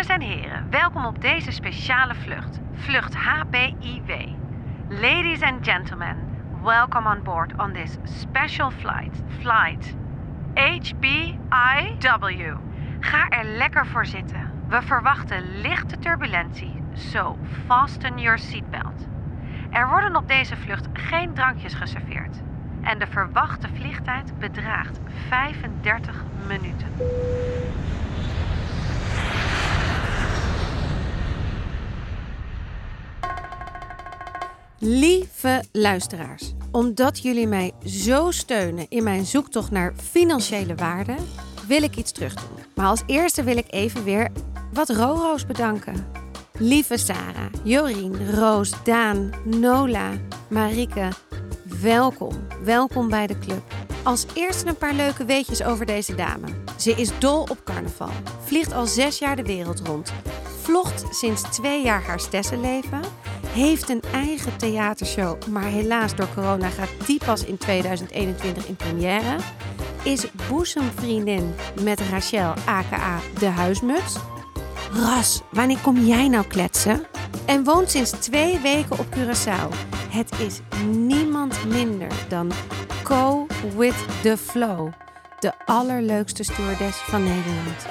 [0.00, 2.58] Dames en heren, welkom op deze speciale vlucht.
[2.74, 4.10] Vlucht HBIW.
[4.88, 6.16] Ladies and gentlemen,
[6.62, 9.22] welcome on board on this special flight.
[9.40, 9.94] Flight
[10.54, 12.56] HBIW.
[13.00, 14.50] Ga er lekker voor zitten.
[14.68, 19.06] We verwachten lichte turbulentie, so fasten your seatbelt.
[19.70, 22.36] Er worden op deze vlucht geen drankjes geserveerd.
[22.82, 26.88] En de verwachte vliegtijd bedraagt 35 minuten.
[34.82, 41.14] Lieve luisteraars, omdat jullie mij zo steunen in mijn zoektocht naar financiële waarde,
[41.66, 42.64] wil ik iets terug doen.
[42.74, 44.28] Maar als eerste wil ik even weer
[44.72, 46.06] wat Roro's bedanken.
[46.52, 50.10] Lieve Sarah, Jorien, Roos, Daan, Nola,
[50.48, 51.08] Marike,
[51.80, 52.46] welkom.
[52.64, 53.62] Welkom bij de club.
[54.02, 56.46] Als eerste een paar leuke weetjes over deze dame.
[56.78, 58.12] Ze is dol op carnaval,
[58.44, 60.12] vliegt al zes jaar de wereld rond,
[60.62, 63.00] vlogt sinds twee jaar haar stessenleven,
[63.52, 69.36] heeft een eigen theatershow, maar helaas door corona gaat die pas in 2021 in première,
[70.02, 74.16] is boezemvriendin met Rachel aka de huismuts.
[74.92, 77.06] Ras, wanneer kom jij nou kletsen?
[77.46, 79.68] En woont sinds twee weken op Curaçao.
[80.08, 82.52] Het is niemand minder dan
[83.02, 84.92] Co with the Flow,
[85.38, 87.86] de allerleukste stewardess van Nederland.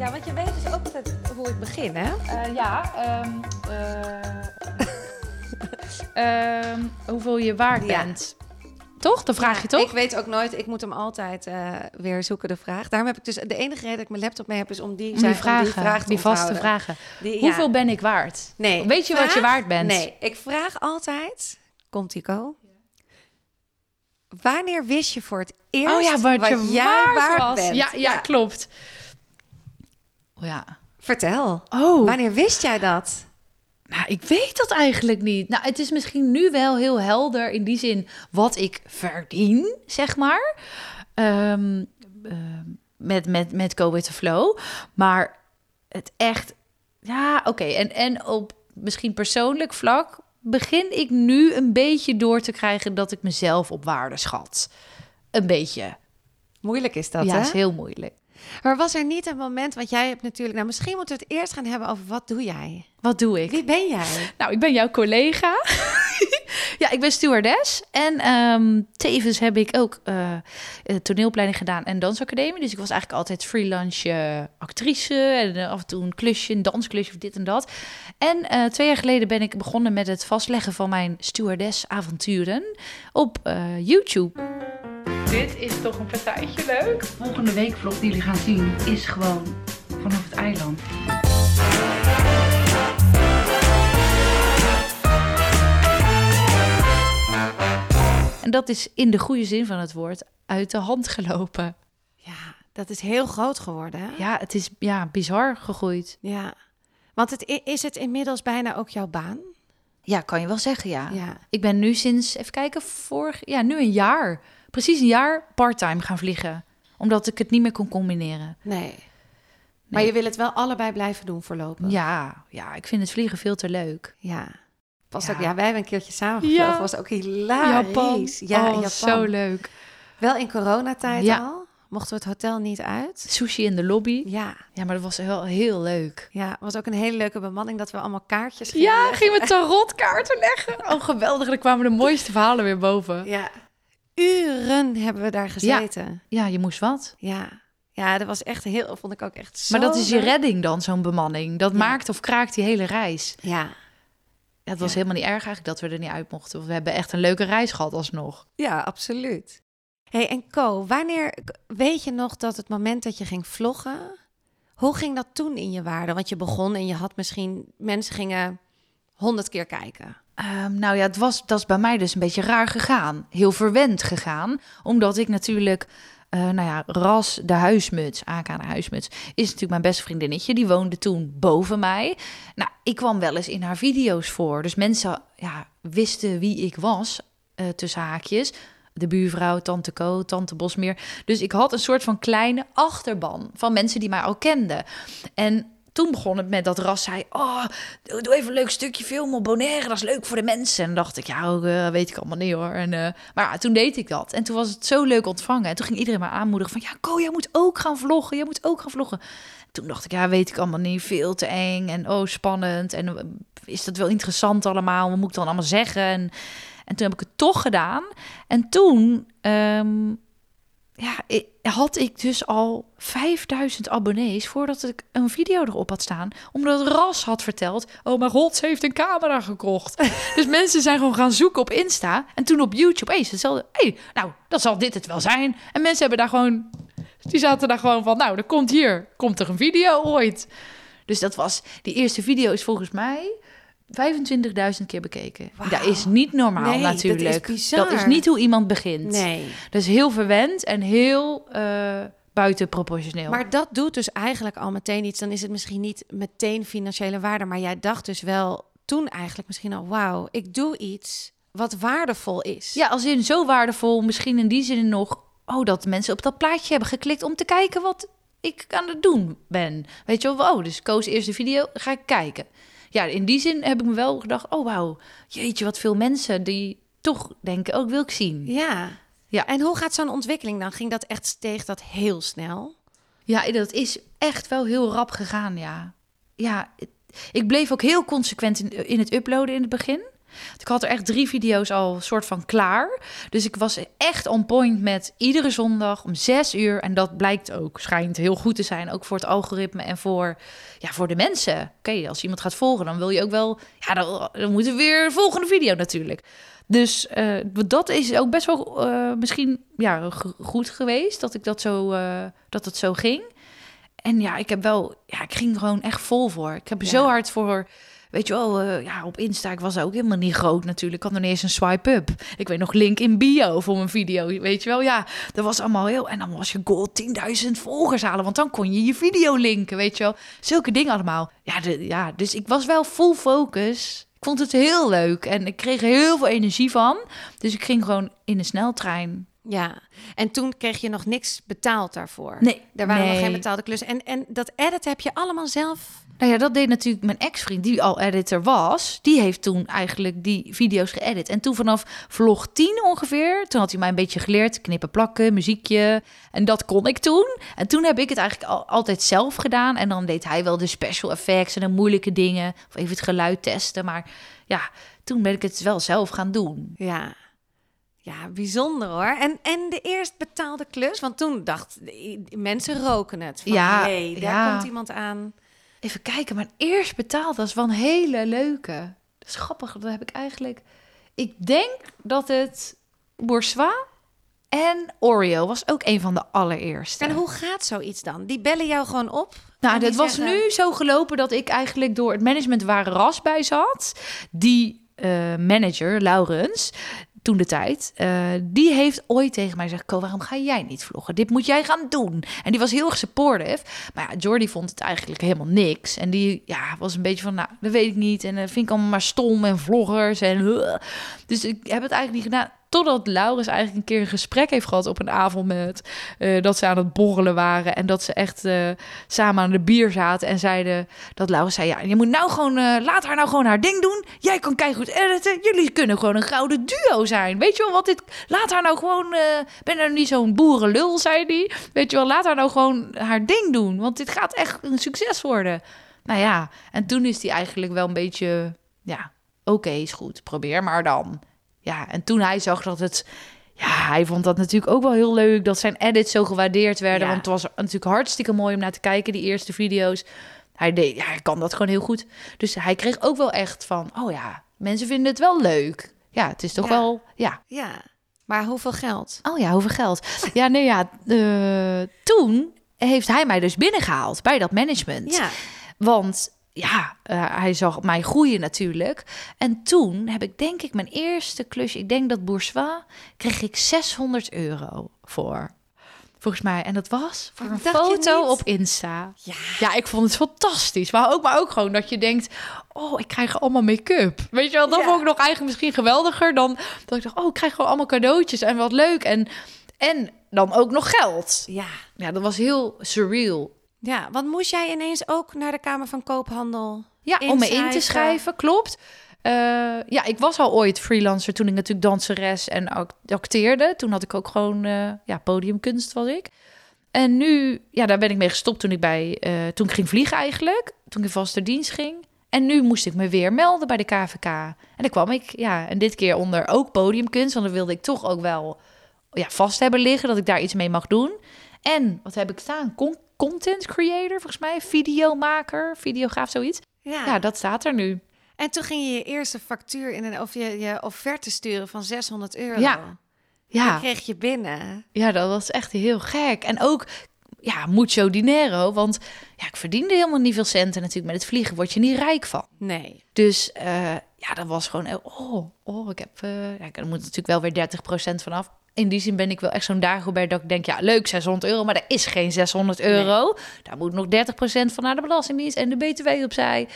[0.00, 2.12] Ja, want je weet dus ook altijd hoe ik begin, hè?
[2.26, 3.26] Eh, ja, eh,
[6.72, 8.04] ehm, hoeveel je waard Ja.
[8.04, 8.36] bent.
[8.98, 9.22] Toch?
[9.22, 9.86] Dan vraag je Ja, toch?
[9.88, 12.88] Ik weet ook nooit, ik moet hem altijd eh, weer zoeken, de vraag.
[12.88, 14.96] Daarom heb ik dus, de enige reden dat ik mijn laptop mee heb, is om
[14.96, 16.96] die, zijn- die om vragen, die vraag te die vaste vragen.
[17.20, 17.40] Die- ja.
[17.40, 18.52] Hoeveel ben ik waard?
[18.56, 18.86] Nee.
[18.86, 19.86] Weet je wat je waard bent?
[19.88, 21.58] Nee, ik vraag altijd,
[21.90, 22.54] komt Tico?
[24.42, 27.74] Wanneer wist je voor het eerst oh ja, wat, je jij waard, bent?
[27.76, 28.68] Ja, ja, klopt.
[30.40, 30.64] Ja.
[30.98, 31.62] Vertel.
[31.68, 33.28] Oh, Wanneer wist jij dat?
[33.90, 35.48] nou, ik weet dat eigenlijk niet.
[35.48, 40.16] Nou, het is misschien nu wel heel helder in die zin wat ik verdien, zeg
[40.16, 40.54] maar.
[41.14, 41.84] Ehm,
[42.22, 42.64] ehm,
[42.96, 44.58] met, met, met Go With The Flow.
[44.94, 45.38] Maar
[45.88, 46.54] het echt...
[47.00, 47.64] Ja, oké.
[47.64, 53.12] En, en op misschien persoonlijk vlak begin ik nu een beetje door te krijgen dat
[53.12, 54.70] ik mezelf op waarde schat.
[55.30, 55.96] Een beetje.
[56.60, 57.40] Moeilijk is dat, ja, hè?
[57.40, 58.14] is heel moeilijk.
[58.62, 60.54] Maar was er niet een moment, want jij hebt natuurlijk...
[60.54, 62.84] Nou, misschien moeten we het eerst gaan hebben over wat doe jij?
[63.00, 63.50] Wat doe ik?
[63.50, 64.32] Wie ben jij?
[64.38, 65.54] Nou, ik ben jouw collega.
[66.78, 67.82] ja, ik ben stewardess.
[67.90, 70.40] En ehm, tevens heb ik ook eh, eh,
[71.02, 72.60] toneelopleiding gedaan en dansacademie.
[72.60, 75.14] Dus ik was eigenlijk altijd freelance eh, actrice.
[75.14, 77.70] En af en toe een klusje, een dansklusje of dit en dat.
[78.18, 82.62] En twee jaar geleden ben ik begonnen met het vastleggen van mijn stewardess-avonturen
[83.12, 84.59] op eh, YouTube.
[85.30, 87.04] Dit is toch een partijtje leuk?
[87.04, 89.42] Volgende week vlog die jullie gaan zien is gewoon
[90.00, 90.80] vanaf het eiland.
[98.42, 101.76] En dat is in de goede zin van het woord uit de hand gelopen.
[102.14, 104.08] Ja, dat is heel groot geworden, hè?
[104.18, 106.18] Ja, het is ja, bizar gegroeid.
[106.20, 106.54] Ja.
[107.14, 109.38] Want het, is het inmiddels bijna ook jouw baan?
[110.02, 111.10] Ja, kan je wel zeggen, ja.
[111.12, 111.36] Ja.
[111.50, 114.40] Ik ben nu sinds, even kijken, vorig, ja, nu een jaar,
[114.70, 116.64] precies een jaar part-time gaan vliegen.
[116.96, 118.56] Omdat ik het niet meer kon combineren.
[118.62, 118.94] Nee.
[119.88, 121.90] Maar je wil het wel allebei blijven doen voorlopig?
[121.90, 124.14] Ja, ja, ik vind het vliegen veel te leuk.
[124.18, 124.46] Ja.
[125.08, 125.32] Was Ja.
[125.32, 126.78] Ook, ja, wij hebben een keertje samen Ja.
[126.80, 128.38] Was ook hilarisch.
[128.38, 128.90] Ja, oh, Japan.
[128.90, 129.70] zo leuk.
[130.18, 131.38] Wel in coronatijd Ja.
[131.38, 131.68] al.
[131.88, 133.24] Mochten we het hotel niet uit.
[133.28, 134.22] Sushi in de lobby.
[134.26, 134.56] Ja.
[134.72, 136.28] Ja, maar dat was wel heel leuk.
[136.32, 139.16] Ja, was ook een hele leuke bemanning dat we allemaal kaartjes gingen Ja, leggen.
[139.16, 140.74] gingen we tarotkaarten leggen.
[140.94, 141.48] Oh, geweldig.
[141.48, 143.24] Er kwamen de mooiste verhalen weer boven.
[143.24, 143.50] Ja.
[144.20, 146.22] Uren hebben we daar gezeten.
[146.28, 147.14] Ja, je moest wat.
[147.18, 147.60] Ja.
[147.92, 150.62] Ja, dat was echt heel, vond ik ook echt zo Maar dat is je redding
[150.62, 151.58] dan, zo'n bemanning.
[151.58, 151.78] Dat Ja.
[151.78, 153.34] maakt of kraakt die hele reis.
[153.40, 153.70] Ja.
[154.64, 154.94] Ja, het was Ja.
[154.96, 156.66] helemaal niet erg eigenlijk dat we er niet uit mochten.
[156.66, 158.46] We hebben echt een leuke reis gehad alsnog.
[158.54, 159.62] Ja, absoluut.
[160.04, 161.34] hey, en Co, wanneer
[161.66, 164.18] weet je nog dat het moment dat je ging vloggen,
[164.74, 166.12] hoe ging dat toen in je waarde?
[166.14, 168.60] Want je begon en je had misschien mensen gingen
[169.14, 170.16] honderd keer kijken.
[170.40, 173.26] Ehm, nou ja, het was, dat is bij mij dus een beetje raar gegaan.
[173.30, 174.60] Heel verwend gegaan.
[174.82, 175.86] Omdat ik natuurlijk,
[176.28, 180.54] eh, nou ja, Ras, de huismuts, AK de huismuts, is natuurlijk mijn beste vriendinnetje.
[180.54, 182.16] Die woonde toen boven mij.
[182.54, 184.62] Nou, ik kwam wel eens in haar video's voor.
[184.62, 187.20] Dus mensen ja, wisten wie ik was,
[187.54, 188.52] eh, tussen haakjes.
[188.92, 191.22] De buurvrouw, tante Co, tante Bosmeer.
[191.24, 194.84] Dus ik had een soort van kleine achterban van mensen die mij al kenden.
[195.34, 197.24] En toen begon het met dat Ras zei...
[197.30, 197.64] Oh,
[198.02, 199.88] doe even een leuk stukje film op Bonaire.
[199.88, 200.84] Dat is leuk voor de mensen.
[200.84, 202.70] En dacht ik, ja, eh, weet ik allemaal niet hoor.
[202.70, 204.32] En, eh, maar toen deed ik dat.
[204.32, 205.64] En toen was het zo leuk ontvangen.
[205.64, 206.90] En toen ging iedereen me aanmoedigen van...
[206.90, 208.36] Ja, Ko, jij moet ook gaan vloggen.
[208.36, 209.20] Jij moet ook gaan vloggen.
[209.72, 211.02] Toen dacht ik, ja, weet ik allemaal niet.
[211.02, 212.92] Veel te eng en oh, spannend.
[212.92, 213.24] En eh,
[213.64, 215.08] is dat wel interessant allemaal?
[215.08, 216.02] Wat moet ik dan allemaal zeggen?
[216.02, 216.30] En,
[216.84, 218.02] en toen heb ik het toch gedaan.
[218.46, 219.28] En toen...
[219.40, 219.88] ehm,
[221.00, 226.28] ja, had ik dus al 5000 abonnees voordat ik een video erop had staan.
[226.52, 229.96] Omdat Ras had verteld, oh mijn god, ze heeft een camera gekocht.
[230.36, 232.26] dus mensen zijn gewoon gaan zoeken op Insta.
[232.34, 233.66] En toen op YouTube, hey, hetzelfde.
[233.72, 235.56] hey, nou, dat zal dit het wel zijn.
[235.72, 236.70] En mensen hebben daar gewoon,
[237.22, 240.48] die zaten daar gewoon van, nou, er komt hier, komt er een video ooit.
[241.04, 243.30] Dus dat was, die eerste video is volgens mij
[244.80, 245.50] 25.000 keer bekeken.
[245.70, 247.70] Dat is niet normaal Nee, dat is natuurlijk.
[247.70, 249.12] dat is niet hoe iemand begint.
[249.12, 249.44] Nee.
[249.70, 253.30] Dat is heel verwend en heel eh buitenproportioneel.
[253.30, 255.18] Maar dat doet dus eigenlijk al meteen iets.
[255.18, 257.44] Dan is het misschien niet meteen financiële waarde.
[257.44, 259.86] Maar jij dacht dus wel toen eigenlijk misschien al...
[259.86, 262.74] wauw, ik doe iets wat waardevol is.
[262.74, 265.22] ja, als in zo waardevol, misschien in die zin nog...
[265.46, 268.08] oh, dat mensen op dat plaatje hebben geklikt om te kijken wat
[268.40, 269.84] ik aan het doen ben.
[270.06, 272.46] Weet je wel, oh, dus koos eerste video, ga ik kijken.
[272.92, 274.98] Ja, in die zin heb ik me wel gedacht, oh wauw,
[275.28, 278.46] jeetje, wat veel mensen die toch denken, oh, ik wil ik zien.
[278.46, 278.90] Ja.
[279.26, 279.46] Ja.
[279.46, 280.72] En hoe gaat zo'n ontwikkeling dan?
[280.72, 282.74] Ging dat echt, steeg dat heel snel?
[283.24, 285.94] Ja, dat is echt wel heel rap gegaan, ja.
[286.34, 286.72] Ja,
[287.32, 290.02] ik bleef ook heel consequent in, in het uploaden in het begin.
[290.58, 293.00] Ik had er echt drie video's al soort van klaar.
[293.28, 296.80] Dus ik was echt on point met iedere zondag om zes uur.
[296.80, 298.90] En dat blijkt ook, schijnt heel goed te zijn.
[298.90, 300.36] Ook voor het algoritme en voor,
[300.78, 301.72] ja, voor de mensen.
[301.78, 303.58] Oké, als iemand gaat volgen, dan wil je ook wel...
[303.78, 306.22] Ja, dan, dan moet er weer een volgende video natuurlijk.
[306.66, 307.36] Dus eh,
[307.66, 310.08] dat is ook best wel eh, misschien ja,
[310.40, 313.22] goed geweest dat ik dat zo, eh, dat het zo ging.
[313.96, 316.54] En ja, ik heb wel, ja, ik ging gewoon echt vol voor.
[316.54, 316.90] Ik heb er Ja.
[316.90, 317.68] zo hard voor,
[318.10, 320.96] weet je wel, eh, ja, op Insta, ik was ook helemaal niet groot natuurlijk.
[320.96, 322.08] Ik had nog niet eens een swipe-up.
[322.36, 324.82] Ik weet nog link in bio voor mijn video, weet je wel.
[324.82, 328.50] Ja, dat was allemaal heel, en dan was je goal 10.000 volgers halen, want dan
[328.50, 330.16] kon je je video linken, weet je wel.
[330.40, 331.30] Zulke dingen allemaal.
[331.42, 334.06] Ja, de, ja, dus ik was wel full focus.
[334.14, 336.98] Ik vond het heel leuk en ik kreeg heel veel energie van.
[337.38, 339.26] Dus ik ging gewoon in de sneltrein.
[339.48, 339.78] Ja.
[340.14, 342.36] En toen kreeg je nog niks betaald daarvoor?
[342.40, 343.88] Nee, Er waren nog geen betaalde klussen.
[343.88, 346.08] En, en dat edit heb je allemaal zelf...
[346.20, 348.98] Nou ja, dat deed natuurlijk mijn ex-vriend, die al editor was.
[349.02, 351.28] Die heeft toen eigenlijk die video's geëdit.
[351.28, 354.60] En toen vanaf vlog 10 ongeveer, toen had hij mij een beetje geleerd.
[354.60, 356.02] Knippen, plakken, muziekje.
[356.30, 357.38] En dat kon ik toen.
[357.56, 359.76] En toen heb ik het eigenlijk al, altijd zelf gedaan.
[359.76, 362.54] En dan deed hij wel de special effects en de moeilijke dingen.
[362.68, 363.84] Of even het geluid testen.
[363.84, 364.10] Maar
[364.46, 364.70] ja,
[365.04, 366.72] toen ben ik het wel zelf gaan doen.
[366.76, 367.14] Ja.
[367.96, 369.16] Ja, bijzonder hoor.
[369.20, 371.00] En, en de eerst betaalde klus?
[371.00, 371.78] Want toen dacht
[372.36, 373.42] mensen roken het.
[373.42, 374.50] Van, Ja, hey, daar ja.
[374.50, 375.32] komt iemand aan.
[375.80, 378.94] Even kijken, mijn eerst betaald was een hele leuke.
[379.18, 380.62] Dat is grappig, dat heb ik eigenlijk...
[381.14, 382.76] Ik denk dat het
[383.16, 383.74] Bourgeois
[384.48, 387.04] en Oreo was ook een van de allereerste.
[387.04, 388.26] En hoe gaat zoiets dan?
[388.26, 389.34] Die bellen jou gewoon op?
[389.60, 393.22] Nou, dit was zeggen- nu zo gelopen dat ik eigenlijk door het management waar Ras
[393.22, 394.00] bij zat.
[394.30, 396.72] Die eh, manager, Laurens,
[397.22, 400.84] toen de tijd, eh, die heeft ooit tegen mij gezegd: Ko, waarom ga jij niet
[400.84, 401.14] vloggen?
[401.14, 402.22] Dit moet jij gaan doen.
[402.44, 403.64] En die was heel erg supportive.
[403.94, 405.96] Maar ja, Jordi vond het eigenlijk helemaal niks.
[405.96, 408.24] En die ja, was een beetje van: Nou, dat weet ik niet.
[408.24, 410.20] En dat vind ik allemaal maar stom en vloggers.
[410.20, 410.74] En, uh.
[411.26, 412.50] Dus ik heb het eigenlijk niet gedaan.
[412.70, 415.88] Totdat Laurens eigenlijk een keer een gesprek heeft gehad op een avond met
[416.18, 418.68] eh, dat ze aan het borrelen waren en dat ze echt eh,
[419.06, 422.56] samen aan de bier zaten en zeiden dat Laurens zei ja je moet nou gewoon
[422.56, 424.04] eh, laat haar nou gewoon haar ding doen.
[424.18, 425.38] Jij kan goed editen.
[425.42, 427.38] Jullie kunnen gewoon een gouden duo zijn.
[427.38, 429.14] Weet je wel wat dit laat haar nou gewoon
[429.62, 431.52] ben er niet zo'n boerenlul zei die.
[431.72, 434.78] Weet je wel laat haar nou gewoon haar ding doen want dit gaat echt een
[434.78, 435.60] succes worden.
[436.02, 439.12] Nou ja en toen is die eigenlijk wel een beetje ja
[439.44, 441.20] oké is goed probeer maar dan
[441.60, 443.06] ja, en toen hij zag dat het...
[443.54, 445.44] Ja, hij vond dat natuurlijk ook wel heel leuk...
[445.44, 447.00] dat zijn edits zo gewaardeerd werden.
[447.08, 447.12] Ja.
[447.12, 449.12] Want het was natuurlijk hartstikke mooi om naar te kijken...
[449.12, 450.04] die eerste video's.
[450.54, 452.06] Hij, deed, ja, hij kan dat gewoon heel goed.
[452.36, 453.90] Dus hij kreeg ook wel echt van...
[453.98, 455.94] oh ja, mensen vinden het wel leuk.
[456.10, 456.70] Ja, het is toch Ja.
[456.70, 457.02] wel...
[457.14, 457.42] Ja.
[457.46, 457.70] Ja.
[458.24, 459.18] Maar hoeveel geld?
[459.22, 460.06] Oh ja, hoeveel geld?
[460.34, 460.90] Ja, nee, ja.
[461.06, 465.16] eh, toen heeft hij mij dus binnengehaald bij dat management.
[465.16, 465.28] Ja.
[465.76, 469.04] Want ja, eh, hij zag mij groeien natuurlijk.
[469.38, 472.82] En toen heb ik denk ik mijn eerste klusje, ik denk dat Bourgeois,
[473.16, 475.50] kreeg ik 600 euro voor.
[476.18, 476.62] Volgens mij.
[476.62, 479.12] En dat was voor een foto op Insta.
[479.16, 479.34] Ja.
[479.58, 480.90] Ja, ik vond het fantastisch.
[480.90, 482.34] Maar ook, maar ook gewoon dat je denkt...
[482.72, 484.20] oh, ik krijg allemaal make-up.
[484.30, 484.84] Weet je wel, dat Ja.
[484.84, 486.34] vond ik nog eigenlijk misschien geweldiger...
[486.34, 489.04] dan dat ik dacht, oh, ik krijg gewoon allemaal cadeautjes en wat leuk.
[489.04, 489.28] En,
[489.78, 491.42] en dan ook nog geld.
[491.46, 491.66] Ja.
[491.96, 493.50] Ja, dat was heel surreal.
[493.80, 496.84] Ja, want moest jij ineens ook naar de Kamer van Koophandel?
[497.02, 498.78] Ja, om me in te schrijven, klopt.
[499.22, 499.32] Eh,
[499.86, 503.74] ja, ik was al ooit freelancer toen ik natuurlijk danseres en act- acteerde.
[503.76, 506.28] Toen had ik ook gewoon, eh, ja, podiumkunst was ik.
[506.90, 509.88] En nu, ja, daar ben ik mee gestopt toen ik bij, eh, toen ik ging
[509.88, 510.72] vliegen eigenlijk.
[510.88, 512.06] Toen ik in vaste dienst ging.
[512.28, 514.24] En nu moest ik me weer melden bij de KVK.
[514.24, 517.34] En dan kwam ik, ja, en dit keer onder ook podiumkunst.
[517.34, 518.60] Want dan wilde ik toch ook wel
[519.12, 521.10] ja, vast hebben liggen dat ik daar iets mee mag doen.
[521.62, 522.74] En wat heb ik staan?
[522.76, 522.96] Con-
[523.28, 524.60] content creator, volgens mij.
[524.60, 526.60] Videomaker, videograaf, zoiets.
[526.80, 527.04] Ja.
[527.04, 528.00] Ja, dat staat er nu.
[528.36, 531.82] En toen ging je je eerste factuur in een, of je, je offerte sturen van
[531.82, 532.60] 600 euro.
[532.60, 532.98] Ja.
[533.46, 534.86] Ja, kreeg je binnen.
[534.92, 536.44] ja, dat was echt heel gek.
[536.44, 536.86] En ook,
[537.40, 538.72] ja, mucho dinero.
[538.72, 538.98] Want
[539.36, 541.12] ja, ik verdiende helemaal niet veel centen natuurlijk.
[541.12, 542.46] Met het vliegen word je niet rijk van.
[542.58, 543.04] Nee.
[543.12, 547.26] Dus eh, ja, dat was gewoon, oh, oh, ik heb, eh, ja, er moet natuurlijk
[547.26, 547.68] wel weer
[548.12, 548.50] 30% vanaf.
[548.74, 551.52] In die zin ben ik wel echt zo'n Dagobert dat ik denk, ja, leuk, 600
[551.52, 553.34] euro, maar dat is geen 600 euro.
[553.62, 554.08] Daar moet nog 30%
[554.72, 556.68] van naar de Belastingdienst en de BTW opzij.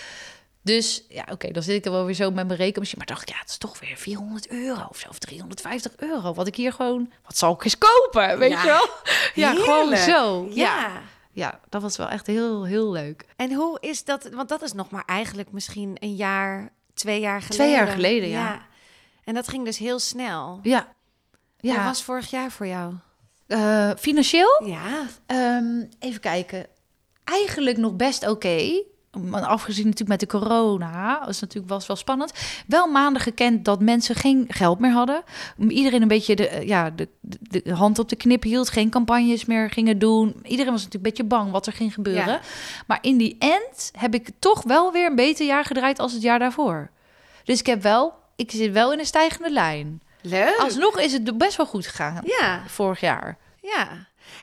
[0.63, 2.97] Dus ja, oké, dan zit ik er wel weer zo met mijn rekenmachine.
[2.99, 6.35] Maar dacht ik, ja, het is toch weer 400 euro of zo, of 350 euro.
[6.35, 8.61] Wat ik hier gewoon, wat zal ik eens kopen, weet Ja.
[8.63, 8.89] je wel?
[9.35, 10.47] Ja, gewoon zo.
[10.51, 10.55] Ja.
[10.55, 10.91] Ja.
[11.33, 13.25] ja, dat was wel echt heel, heel leuk.
[13.37, 14.29] En hoe is dat?
[14.33, 17.57] Want dat is nog maar eigenlijk misschien een jaar, twee jaar geleden.
[17.67, 18.67] Twee jaar geleden, ja.
[19.25, 20.59] En dat ging dus heel snel.
[20.63, 20.93] Ja.
[21.73, 22.95] Ja, was vorig jaar voor jou?
[23.47, 25.07] Eh, financieel Ja.
[25.27, 26.67] Ehm, even kijken.
[27.25, 28.83] Eigenlijk nog best oké.
[29.23, 32.33] Maar Afgezien natuurlijk met de corona, was natuurlijk was wel spannend.
[32.67, 35.23] Wel maanden gekend dat mensen geen geld meer hadden.
[35.69, 38.91] Iedereen een beetje de, eh, ja, de, de, de hand op de knip hield, geen
[38.91, 40.37] campagnes meer gingen doen.
[40.43, 42.27] Iedereen was natuurlijk een beetje bang wat er ging gebeuren.
[42.27, 42.41] Ja.
[42.87, 46.23] Maar in die end heb ik toch wel weer een beter jaar gedraaid als het
[46.23, 46.91] jaar daarvoor.
[47.45, 50.03] Dus ik heb wel, ik zit wel in een stijgende lijn.
[50.27, 50.57] Leuk.
[50.59, 52.63] Alsnog is het best wel goed gegaan Ja.
[52.67, 53.37] vorig jaar.
[53.61, 53.89] Ja.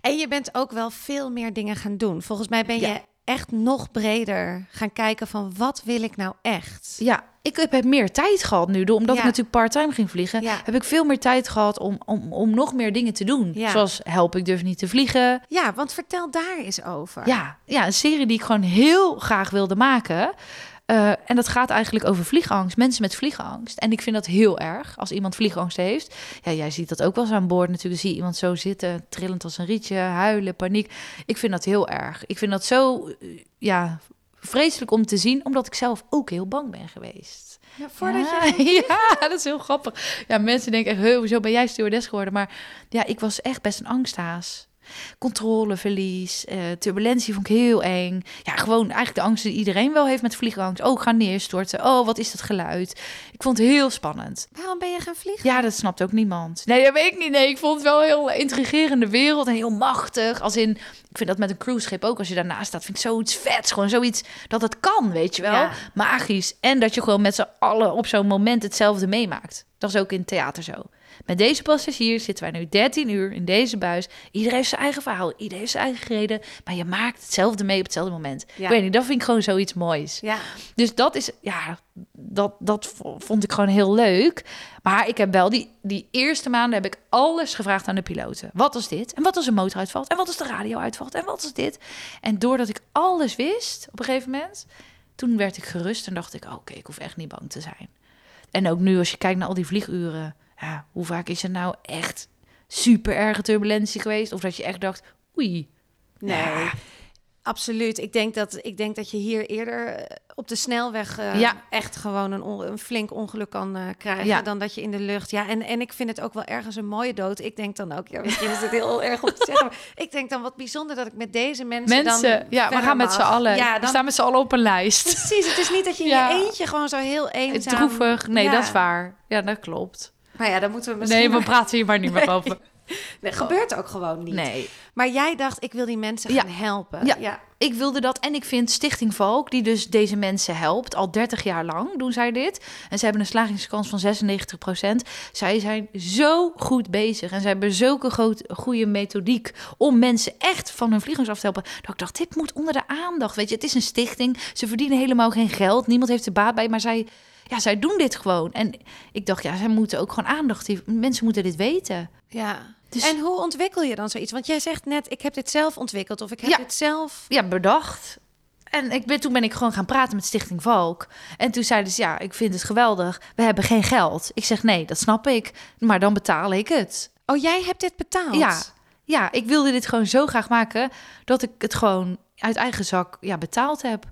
[0.02, 2.22] En je bent ook wel veel meer dingen gaan doen.
[2.22, 2.88] Volgens mij ben Ja.
[2.88, 6.96] je echt nog breder gaan kijken van wat wil ik nou echt?
[7.00, 8.84] Ja, ik heb, meer tijd gehad nu.
[8.84, 9.22] Omdat Ja.
[9.22, 10.62] ik natuurlijk part-time ging vliegen, Ja.
[10.64, 13.52] heb ik veel meer tijd gehad om, om, om nog meer dingen te doen.
[13.54, 13.70] Ja.
[13.70, 15.42] Zoals Help, ik durf niet te vliegen.
[15.48, 17.28] Ja, want vertel daar eens over.
[17.28, 20.32] Ja, ja, een serie die ik gewoon heel graag wilde maken.
[20.92, 22.78] Eh, en dat gaat eigenlijk over vliegangst.
[22.78, 23.78] Mensen met vliegangst.
[23.78, 26.16] En ik vind dat heel erg als iemand vliegangst heeft.
[26.44, 28.02] Ja, jij ziet dat ook wel eens aan boord natuurlijk.
[28.02, 30.92] Zie je iemand zo zitten, trillend als een rietje, huilen, paniek.
[31.26, 32.26] Ik vind dat heel erg.
[32.26, 34.00] Ik vind dat zo, eh, ja,
[34.36, 35.46] vreselijk om te zien.
[35.46, 37.60] Omdat ik zelf ook heel bang ben geweest.
[37.76, 38.86] Ja, voordat ja, je...
[38.88, 40.24] ja, dat is heel grappig.
[40.28, 42.34] Ja, mensen denken echt, "Huh, hoezo ben jij stewardess geworden?
[42.34, 42.56] Maar
[42.90, 44.68] ja, ik was echt best een angsthaas.
[45.18, 48.24] Controleverlies, eh, turbulentie vond ik heel eng.
[48.44, 50.84] Ja, gewoon eigenlijk de angst die iedereen wel heeft met vliegangst.
[50.84, 51.86] Oh, ik ga neerstorten.
[51.86, 53.02] Oh, wat is dat geluid?
[53.32, 54.48] Ik vond het heel spannend.
[54.52, 55.50] Waarom ben je gaan vliegen?
[55.50, 56.62] Ja, dat snapt ook niemand.
[56.66, 57.32] Nee, dat weet ik niet.
[57.32, 60.42] Nee, ik vond het wel een heel intrigerende wereld en heel machtig.
[60.42, 60.70] Als in,
[61.10, 63.72] ik vind dat met een cruiseschip ook, als je daarnaast staat, vind ik zoiets vets.
[63.72, 65.52] Gewoon zoiets dat het kan, weet je wel.
[65.52, 65.72] Ja.
[65.94, 66.56] Magisch.
[66.60, 69.66] En dat je gewoon met z'n allen op zo'n moment hetzelfde meemaakt.
[69.78, 70.74] Dat is ook in theater zo.
[71.26, 74.08] Met deze passagiers zitten wij nu 13 uur in deze buis.
[74.32, 76.40] Iedereen heeft zijn eigen verhaal, iedereen heeft zijn eigen gereden.
[76.66, 78.46] Maar je maakt hetzelfde mee op hetzelfde moment.
[78.56, 78.64] Ja.
[78.64, 80.20] Ik weet niet, dat vind ik gewoon zoiets moois.
[80.20, 80.38] Ja.
[80.76, 81.80] Dus dat is, ja,
[82.12, 84.46] dat, dat vond ik gewoon heel leuk.
[84.84, 88.50] Maar ik heb wel die, die eerste maanden heb ik alles gevraagd aan de piloten.
[88.54, 89.14] Wat is dit?
[89.14, 90.08] En wat als een motor uitvalt?
[90.08, 91.16] En wat als de radio uitvalt?
[91.16, 91.80] En wat is dit?
[92.22, 94.66] En doordat ik alles wist op een gegeven moment,
[95.16, 97.62] toen werd ik gerust en dacht ik, oh, oké, ik hoef echt niet bang te
[97.62, 97.90] zijn.
[98.52, 101.50] En ook nu, als je kijkt naar al die vlieguren, ja, hoe vaak is er
[101.50, 102.28] nou echt
[102.68, 104.32] super erge turbulentie geweest?
[104.32, 105.04] Of dat je echt dacht,
[105.38, 105.70] oei.
[106.20, 106.38] Nee.
[106.38, 106.72] Ja.
[107.44, 107.98] Absoluut.
[107.98, 110.04] Ik denk, dat, ik denk dat je hier eerder eh,
[110.36, 111.56] op de snelweg eh, Ja.
[111.70, 114.26] echt gewoon een, on- een flink ongeluk kan eh, krijgen.
[114.26, 114.42] Ja.
[114.42, 115.32] Dan dat je in de lucht.
[115.32, 117.40] Ja, en, en ik vind het ook wel ergens een mooie dood.
[117.40, 119.66] Ik denk dan ook, ja, misschien is het heel erg om te zeggen.
[119.68, 122.04] Maar ik denk dan wat bijzonder dat ik met deze mensen.
[122.04, 123.56] Mensen, dan ja, we gaan met z'n allen.
[123.56, 125.04] Ja, We dan, staan met z'n allen op een lijst.
[125.04, 125.48] precies.
[125.50, 127.76] Het is niet dat je in je eentje gewoon zo heel eenzaam.
[127.76, 128.28] Droevig.
[128.28, 129.16] Nee, dat is waar.
[129.28, 130.14] Ja, dat klopt.
[130.42, 131.20] Maar ja, dan moeten we misschien.
[131.20, 132.58] Nee, we praten hier maar niet meer over.
[133.22, 134.34] Nee, gebeurt ook gewoon niet.
[134.34, 134.70] Nee.
[134.94, 136.42] Maar jij dacht, ik wil die mensen Ja.
[136.42, 137.06] gaan helpen.
[137.06, 137.16] Ja.
[137.20, 137.40] ja.
[137.58, 141.44] Ik wilde dat en ik vind Stichting Valk, die dus deze mensen helpt, al 30
[141.44, 142.66] jaar lang doen zij dit.
[142.90, 147.72] En ze hebben een slagingskans van 96% Zij zijn zo goed bezig en ze hebben
[147.72, 151.64] zulke groot, goede methodiek om mensen echt van hun vliegers af te helpen.
[151.82, 153.36] Dat ik dacht, dit moet onder de aandacht.
[153.36, 154.38] Weet je, het is een stichting.
[154.54, 155.88] Ze verdienen helemaal geen geld.
[155.88, 157.08] Niemand heeft er baat bij, maar zij,
[157.52, 158.52] ja, zij doen dit gewoon.
[158.54, 158.74] En
[159.12, 160.66] ik dacht, ja, zij moeten ook gewoon aandacht.
[160.66, 162.10] Die, mensen moeten dit weten.
[162.28, 162.76] Ja.
[162.90, 164.32] Dus- En hoe ontwikkel je dan zoiets?
[164.32, 166.58] Want jij zegt net, ik heb dit zelf ontwikkeld of ik heb Ja.
[166.58, 167.26] dit zelf.
[167.28, 168.18] ja, bedacht.
[168.64, 171.08] En ik ben, toen ben ik gewoon gaan praten met Stichting Valk.
[171.38, 173.22] En toen zeiden ze, ja, ik vind het geweldig.
[173.36, 174.32] We hebben geen geld.
[174.34, 175.52] Ik zeg, nee, dat snap ik.
[175.80, 177.12] Maar dan betaal ik het.
[177.26, 178.36] Oh, jij hebt dit betaald?
[178.36, 178.62] Ja,
[179.04, 180.90] ja, ik wilde dit gewoon zo graag maken...
[181.26, 184.06] dat ik het gewoon uit eigen zak ja, betaald heb.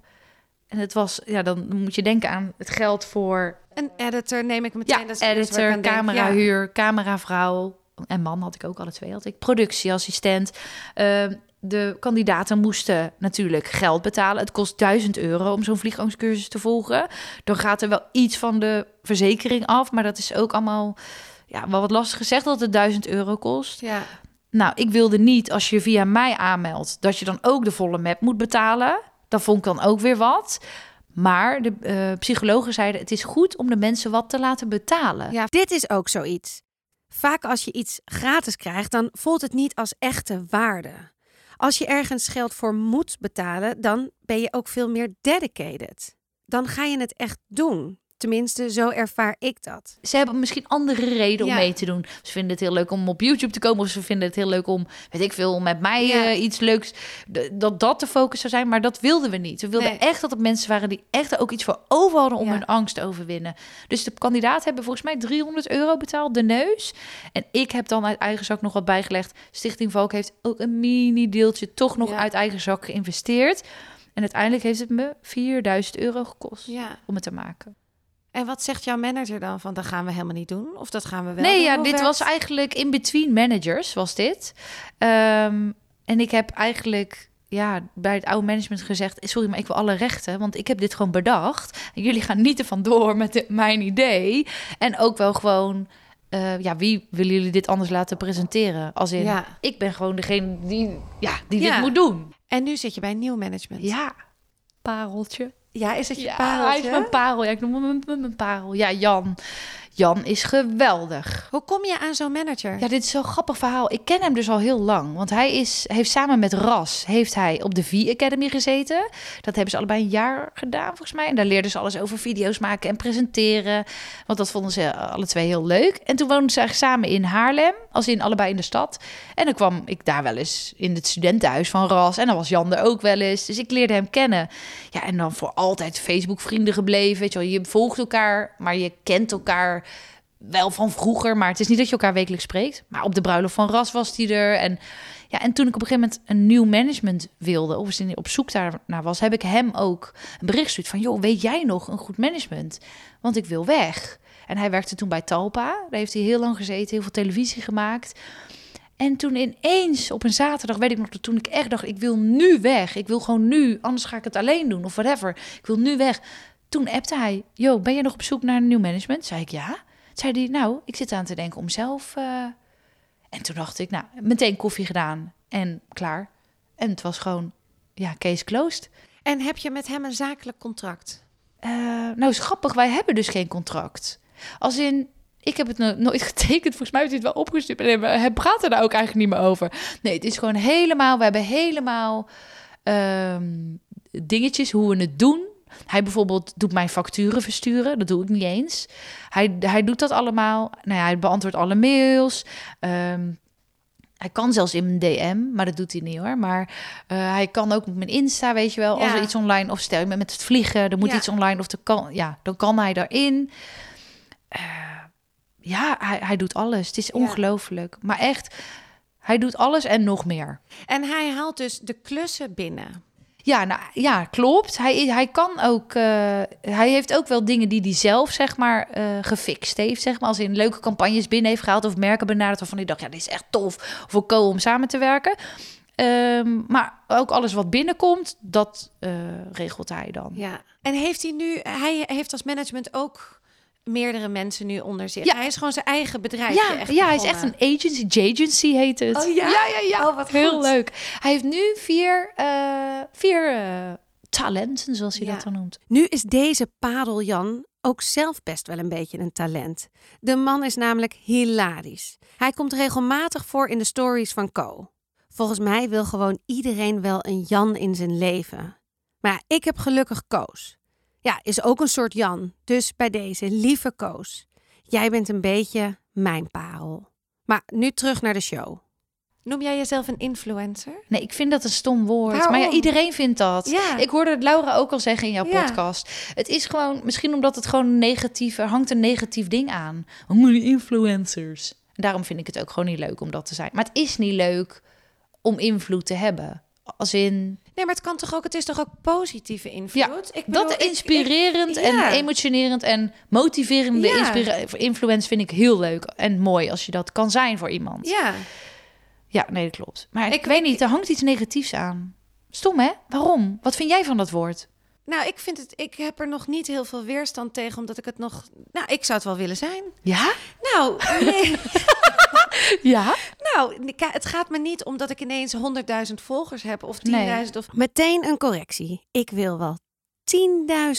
[0.70, 4.66] En het was, ja, dan moet je denken aan het geld voor Een editor neem
[4.66, 5.00] ik meteen.
[5.00, 5.86] ja, dat is editor, denk.
[5.86, 5.92] Ja.
[5.92, 9.12] camerahuur, cameravrouw en man had ik ook alle twee.
[9.12, 10.52] Had ik productieassistent.
[10.94, 14.42] Ehm, de kandidaten moesten natuurlijk geld betalen.
[14.42, 17.08] Het kost 1000 euro om zo'n vliegangstcursus te volgen.
[17.44, 20.98] Dan gaat er wel iets van de verzekering af, maar dat is ook allemaal
[21.48, 23.82] ja, wel wat lastig gezegd dat het 1000 euro kost.
[23.82, 24.04] Ja.
[24.52, 27.98] Nou, ik wilde niet als je via mij aanmeldt dat je dan ook de volle
[27.98, 29.00] map moet betalen.
[29.30, 30.60] Dat vond ik dan ook weer wat.
[31.14, 35.32] Maar de eh, psychologen zeiden: het is goed om de mensen wat te laten betalen.
[35.32, 36.62] ja, dit is ook zoiets.
[37.08, 40.92] Vaak als je iets gratis krijgt, dan voelt het niet als echte waarde.
[41.58, 46.16] Als je ergens geld voor moet betalen, dan ben je ook veel meer dedicated.
[46.46, 48.00] Dan ga je het echt doen.
[48.20, 49.98] Tenminste, zo ervaar ik dat.
[50.02, 51.56] Ze hebben misschien andere redenen om Ja.
[51.58, 52.06] mee te doen.
[52.22, 53.84] Ze vinden het heel leuk om op YouTube te komen.
[53.84, 56.24] Of ze vinden het heel leuk om, weet ik veel, met mij Ja.
[56.26, 56.94] eh, iets leuks.
[57.52, 58.68] dat dat de focus zou zijn.
[58.68, 59.62] Maar dat wilden we niet.
[59.62, 59.98] We wilden Nee.
[60.00, 62.52] echt dat het mensen waren die echt er ook iets voor over hadden om Ja.
[62.52, 63.54] hun angst te overwinnen.
[63.88, 66.94] Dus de kandidaten hebben volgens mij 300 euro betaald, de neus.
[67.32, 69.40] En ik heb dan uit eigen zak nog wat bijgelegd.
[69.52, 72.18] Stichting Valk heeft ook een mini deeltje toch nog Ja.
[72.18, 73.64] uit eigen zak geïnvesteerd.
[74.14, 77.00] En uiteindelijk heeft het me 4000 euro gekost Ja.
[77.06, 77.76] om het te maken.
[78.32, 79.60] En wat zegt jouw manager dan?
[79.60, 80.68] Van dat gaan we helemaal niet doen?
[80.78, 81.64] Of dat gaan we wel Nee, doen?
[81.64, 84.54] ja, dit was eigenlijk in between managers, was dit.
[84.98, 85.72] Ehm,
[86.06, 89.30] en ik heb eigenlijk ja, bij het oude management gezegd...
[89.30, 91.92] sorry, maar ik wil alle rechten, want ik heb dit gewoon bedacht.
[91.96, 94.48] En jullie gaan niet ervan door met de- mijn idee.
[94.78, 95.88] En ook wel gewoon...
[96.30, 98.94] eh, ja, wie willen jullie dit anders laten presenteren?
[98.94, 99.46] Als in, Ja.
[99.62, 101.72] ik ben gewoon degene die, ja, die Ja.
[101.72, 102.34] dit moet doen.
[102.48, 103.84] En nu zit je bij nieuw management.
[103.84, 104.14] Ja,
[104.82, 105.52] pareltje.
[105.72, 106.68] Ja, is het je Ja, pareltje?
[106.70, 107.44] hij is mijn parel.
[107.44, 108.74] Ja, ik noem hem mijn, mijn parel.
[108.74, 109.36] Ja, Jan.
[109.94, 111.48] Jan is geweldig.
[111.52, 112.80] Hoe kom je aan zo'n manager?
[112.80, 113.92] Ja, dit is zo'n grappig verhaal.
[113.92, 115.16] Ik ken hem dus al heel lang.
[115.16, 119.10] Want hij is, heeft samen met Ras heeft hij op de V-Academy gezeten.
[119.42, 121.28] Dat hebben ze allebei een jaar gedaan, volgens mij.
[121.28, 123.84] En daar leerden ze alles over video's maken en presenteren.
[124.26, 125.96] Want dat vonden ze alle twee heel leuk.
[125.96, 127.74] En toen woonden ze eigenlijk samen in Haarlem.
[127.92, 129.00] Als in allebei in de stad.
[129.36, 132.18] En dan kwam ik daar wel eens in het studentenhuis van Ras.
[132.18, 133.46] En dan was Jan er ook wel eens.
[133.46, 134.50] Dus ik leerde hem kennen.
[134.90, 137.22] Ja, en dan voor altijd Facebook-vrienden gebleven.
[137.22, 139.79] Weet je wel, je volgt elkaar, maar je kent elkaar
[140.38, 142.84] wel van vroeger, maar het is niet dat je elkaar wekelijks spreekt.
[142.88, 144.56] Maar op de bruiloft van Ras was hij er.
[144.56, 144.80] En,
[145.28, 148.52] ja, en toen ik op een gegeven moment een nieuw management wilde, of op zoek
[148.52, 151.98] daarnaar was, heb ik hem ook een bericht gestuurd van, joh, weet jij nog een
[151.98, 152.80] goed management?
[153.22, 154.20] Want ik wil weg.
[154.48, 155.66] En hij werkte toen bij Talpa.
[155.90, 158.20] Daar heeft hij heel lang gezeten, heel veel televisie gemaakt.
[158.96, 162.18] En toen ineens op een zaterdag, weet ik nog, toen ik echt dacht, ik wil
[162.18, 162.96] nu weg.
[162.96, 165.30] Ik wil gewoon nu, anders ga ik het alleen doen of whatever.
[165.30, 166.22] Ik wil nu weg.
[166.70, 169.26] Toen appte hij, yo, ben je nog op zoek naar een nieuw management?
[169.26, 169.78] Zei ik, ja.
[170.14, 172.16] Zei hij, nou, ik zit aan te denken om zelf...
[172.16, 172.44] eh,
[173.30, 176.30] En toen dacht ik, nou, meteen koffie gedaan en klaar.
[176.76, 177.52] En het was gewoon,
[177.94, 178.90] ja, case closed.
[179.24, 181.24] En heb je met hem een zakelijk contract?
[181.60, 181.70] Eh,
[182.16, 184.20] nou, is grappig, wij hebben dus geen contract.
[184.60, 185.08] Als in,
[185.40, 186.70] ik heb het no- nooit getekend.
[186.76, 187.80] Volgens mij heeft hij het wel opgestuurd.
[187.82, 189.72] En we praten daar ook eigenlijk niet meer over.
[190.02, 192.30] Nee, het is gewoon helemaal, we hebben helemaal
[192.84, 193.54] ehm,
[194.24, 195.48] dingetjes hoe we het doen.
[195.86, 198.00] Hij bijvoorbeeld doet mijn facturen versturen.
[198.00, 198.88] Dat doe ik niet eens.
[199.30, 200.72] Hij, hij doet dat allemaal.
[200.84, 202.46] Nou ja, hij beantwoordt alle mails.
[202.80, 203.32] Ehm,
[204.18, 206.38] hij kan zelfs in mijn DM, maar dat doet hij niet hoor.
[206.38, 206.70] Maar
[207.08, 209.80] eh, hij kan ook op mijn Insta, weet je wel, als er iets online of
[209.80, 211.16] stel je met het vliegen, er moet Ja.
[211.16, 213.50] iets online of er kan, ja, dan kan hij daarin.
[214.48, 214.62] Eh,
[215.60, 216.88] ja, hij, hij doet alles.
[216.88, 217.14] Het is Ja.
[217.14, 218.56] ongelooflijk, maar echt,
[219.20, 220.60] hij doet alles en nog meer.
[220.86, 223.04] En hij haalt dus de klussen binnen.
[223.44, 224.78] Ja, nou, ja, klopt.
[224.78, 225.94] Hij, hij kan ook.
[225.94, 226.04] eh,
[226.62, 230.02] hij heeft ook wel dingen die hij zelf, zeg maar, eh, gefixt heeft.
[230.02, 233.02] Zeg maar, als hij leuke campagnes binnen heeft gehaald of merken benaderd waarvan hij dacht,
[233.02, 233.76] ja, dit is echt tof
[234.08, 235.36] voor Co om samen te werken.
[235.96, 239.12] Ehm, maar ook alles wat binnenkomt, dat eh,
[239.52, 240.32] regelt hij dan.
[240.34, 240.62] Ja.
[240.82, 243.39] En heeft hij nu, hij heeft als management ook
[243.92, 245.26] meerdere mensen nu onder zich.
[245.26, 245.36] Ja.
[245.36, 246.56] Hij is gewoon zijn eigen bedrijf.
[246.56, 248.06] Ja, echt ja hij is echt een agency.
[248.08, 249.18] J-agency heet het.
[249.18, 249.48] Oh ja?
[249.50, 249.80] ja, ja.
[249.90, 250.08] ja.
[250.08, 250.62] Oh, wat Heel goed.
[250.64, 251.18] leuk.
[251.20, 253.94] Hij heeft nu vier, eh, vier eh,
[254.30, 255.34] talenten, zoals hij Ja.
[255.34, 255.80] dat dan noemt.
[255.88, 259.88] Nu is deze Padel Jan ook zelf best wel een beetje een talent.
[260.20, 262.18] De man is namelijk hilarisch.
[262.38, 264.92] Hij komt regelmatig voor in de stories van Co.
[265.30, 268.78] Volgens mij wil gewoon iedereen wel een Jan in zijn leven.
[269.20, 270.78] Maar ja, ik heb gelukkig Koos.
[271.22, 272.54] Ja, is ook een soort Jan.
[272.64, 274.48] Dus bij deze, lieve Koos.
[274.84, 277.08] Jij bent een beetje mijn parel.
[277.46, 278.78] Maar nu terug naar de show.
[279.44, 280.94] Noem jij jezelf een influencer?
[281.08, 282.34] Nee, ik vind dat een stom woord.
[282.34, 282.52] Waarom?
[282.52, 283.70] Maar ja, iedereen vindt dat.
[283.70, 283.98] Ja.
[283.98, 285.64] Ik hoorde het Laura ook al zeggen in jouw Ja.
[285.64, 286.10] podcast.
[286.34, 290.06] Het is gewoon, misschien omdat het gewoon negatief, er hangt een negatief ding aan.
[290.28, 291.72] Oh, die influencers.
[291.72, 293.70] En daarom vind ik het ook gewoon niet leuk om dat te zijn.
[293.74, 294.82] Maar het is niet leuk
[295.42, 296.64] om invloed te hebben.
[296.98, 300.30] Als in Nee, maar het kan toch ook, het is toch ook positieve invloed?
[300.32, 302.12] ik dat bedoel, ik- inspirerend ik- en ja.
[302.12, 304.56] emotionerend en motiverende Ja.
[304.78, 308.08] influence vind ik heel leuk en mooi als je dat kan zijn voor iemand.
[308.10, 308.34] Ja,
[309.32, 310.08] Ja, nee, dat klopt.
[310.12, 312.16] Maar ik, Ik- weet ik- niet, er hangt iets negatiefs aan.
[312.52, 312.90] Stom, hè?
[313.10, 313.60] Waarom?
[313.62, 314.68] Wat vind jij van dat woord?
[315.06, 318.06] nou, ik vind het, ik heb er nog niet heel veel weerstand tegen, omdat ik
[318.06, 319.84] het nog, nou, ik zou het wel willen zijn.
[320.02, 320.32] Ja?
[320.62, 321.56] Nou, nee.
[322.82, 323.16] Ja?
[323.54, 327.50] Nou, het gaat me niet omdat ik ineens 100.000 volgers heb of 10.000 Nee.
[327.54, 327.74] of...
[327.74, 329.08] Meteen een correctie.
[329.12, 329.78] Ik wil wel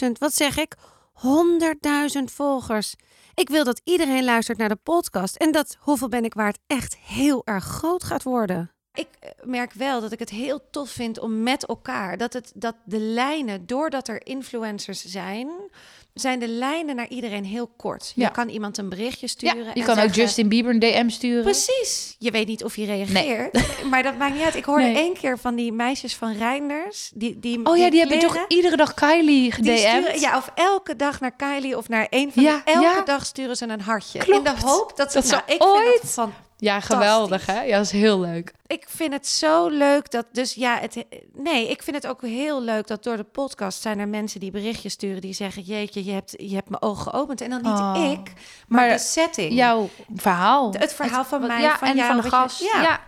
[0.03, 0.77] 10.000, wat zeg ik?
[1.13, 2.95] 100.000 volgers.
[3.35, 6.97] Ik wil dat iedereen luistert naar de podcast en dat Hoeveel ben ik waard echt
[6.97, 8.71] heel erg groot gaat worden.
[8.93, 12.53] Ik eh, merk wel dat ik het heel tof vind om met elkaar, dat, het,
[12.55, 15.51] dat de lijnen, doordat er influencers zijn,
[16.15, 18.13] zijn de lijnen naar iedereen heel kort.
[18.15, 18.25] Ja.
[18.27, 19.65] Je kan iemand een berichtje ja sturen.
[19.75, 21.43] je en kan ook Justin Bieber een DM sturen.
[21.43, 22.17] Precies.
[22.19, 23.59] Je weet niet of hij reageert.
[23.91, 24.55] Maar dat maakt niet uit.
[24.55, 24.95] Ik hoorde Nee.
[24.95, 27.11] één keer van die meisjes van Reinders.
[27.15, 30.21] Die, die, Oh ja, die hebben toch iedere dag Kylie die sturen, gedM'd?
[30.21, 32.75] ja, of elke dag naar Kylie of naar een van Ja, die.
[32.75, 33.03] Elke ja.
[33.03, 34.19] dag sturen ze een hartje.
[34.19, 34.49] Klopt.
[34.49, 36.29] In de hoop dat ze, Dat ze nou, ik ooit- Vind dat
[36.63, 37.61] Ja, geweldig, hè?
[37.63, 38.53] Ja, dat is heel leuk.
[38.67, 40.27] ik vind het zo leuk dat.
[40.33, 43.99] Dus ja, het, nee, ik vind het ook heel leuk dat door de podcast zijn
[43.99, 45.21] er mensen die berichtjes sturen.
[45.21, 47.41] die zeggen: Jeetje, je hebt, je hebt mijn ogen geopend.
[47.41, 48.11] En dan niet Oh.
[48.13, 48.33] ik,
[48.69, 49.53] maar, Maar de setting.
[49.53, 50.73] Jouw verhaal.
[50.73, 52.61] Het verhaal van mij, Ja, van en jou, van de je- gast.
[52.61, 52.83] ja.
[52.83, 53.01] ja.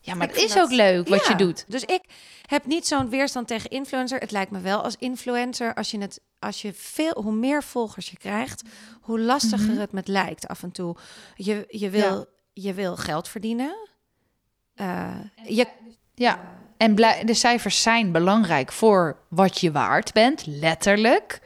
[0.00, 0.14] ja.
[0.14, 1.64] maar Ik het is dat- ook leuk wat je doet.
[1.68, 2.00] Dus ik
[2.46, 4.18] heb niet zo'n weerstand tegen influencer.
[4.18, 8.10] Het lijkt me wel als influencer, als je het, als je veel, hoe meer volgers
[8.10, 8.62] je krijgt,
[9.00, 9.80] hoe lastiger Mhm.
[9.80, 10.96] het met lijkt af en toe.
[11.36, 12.26] Je, je, wil,
[12.62, 13.88] je wil geld verdienen.
[14.74, 15.08] Eh,
[15.44, 15.66] je,
[16.14, 16.40] Ja.
[16.76, 21.40] En blij- de cijfers zijn belangrijk voor wat je waard bent, letterlijk.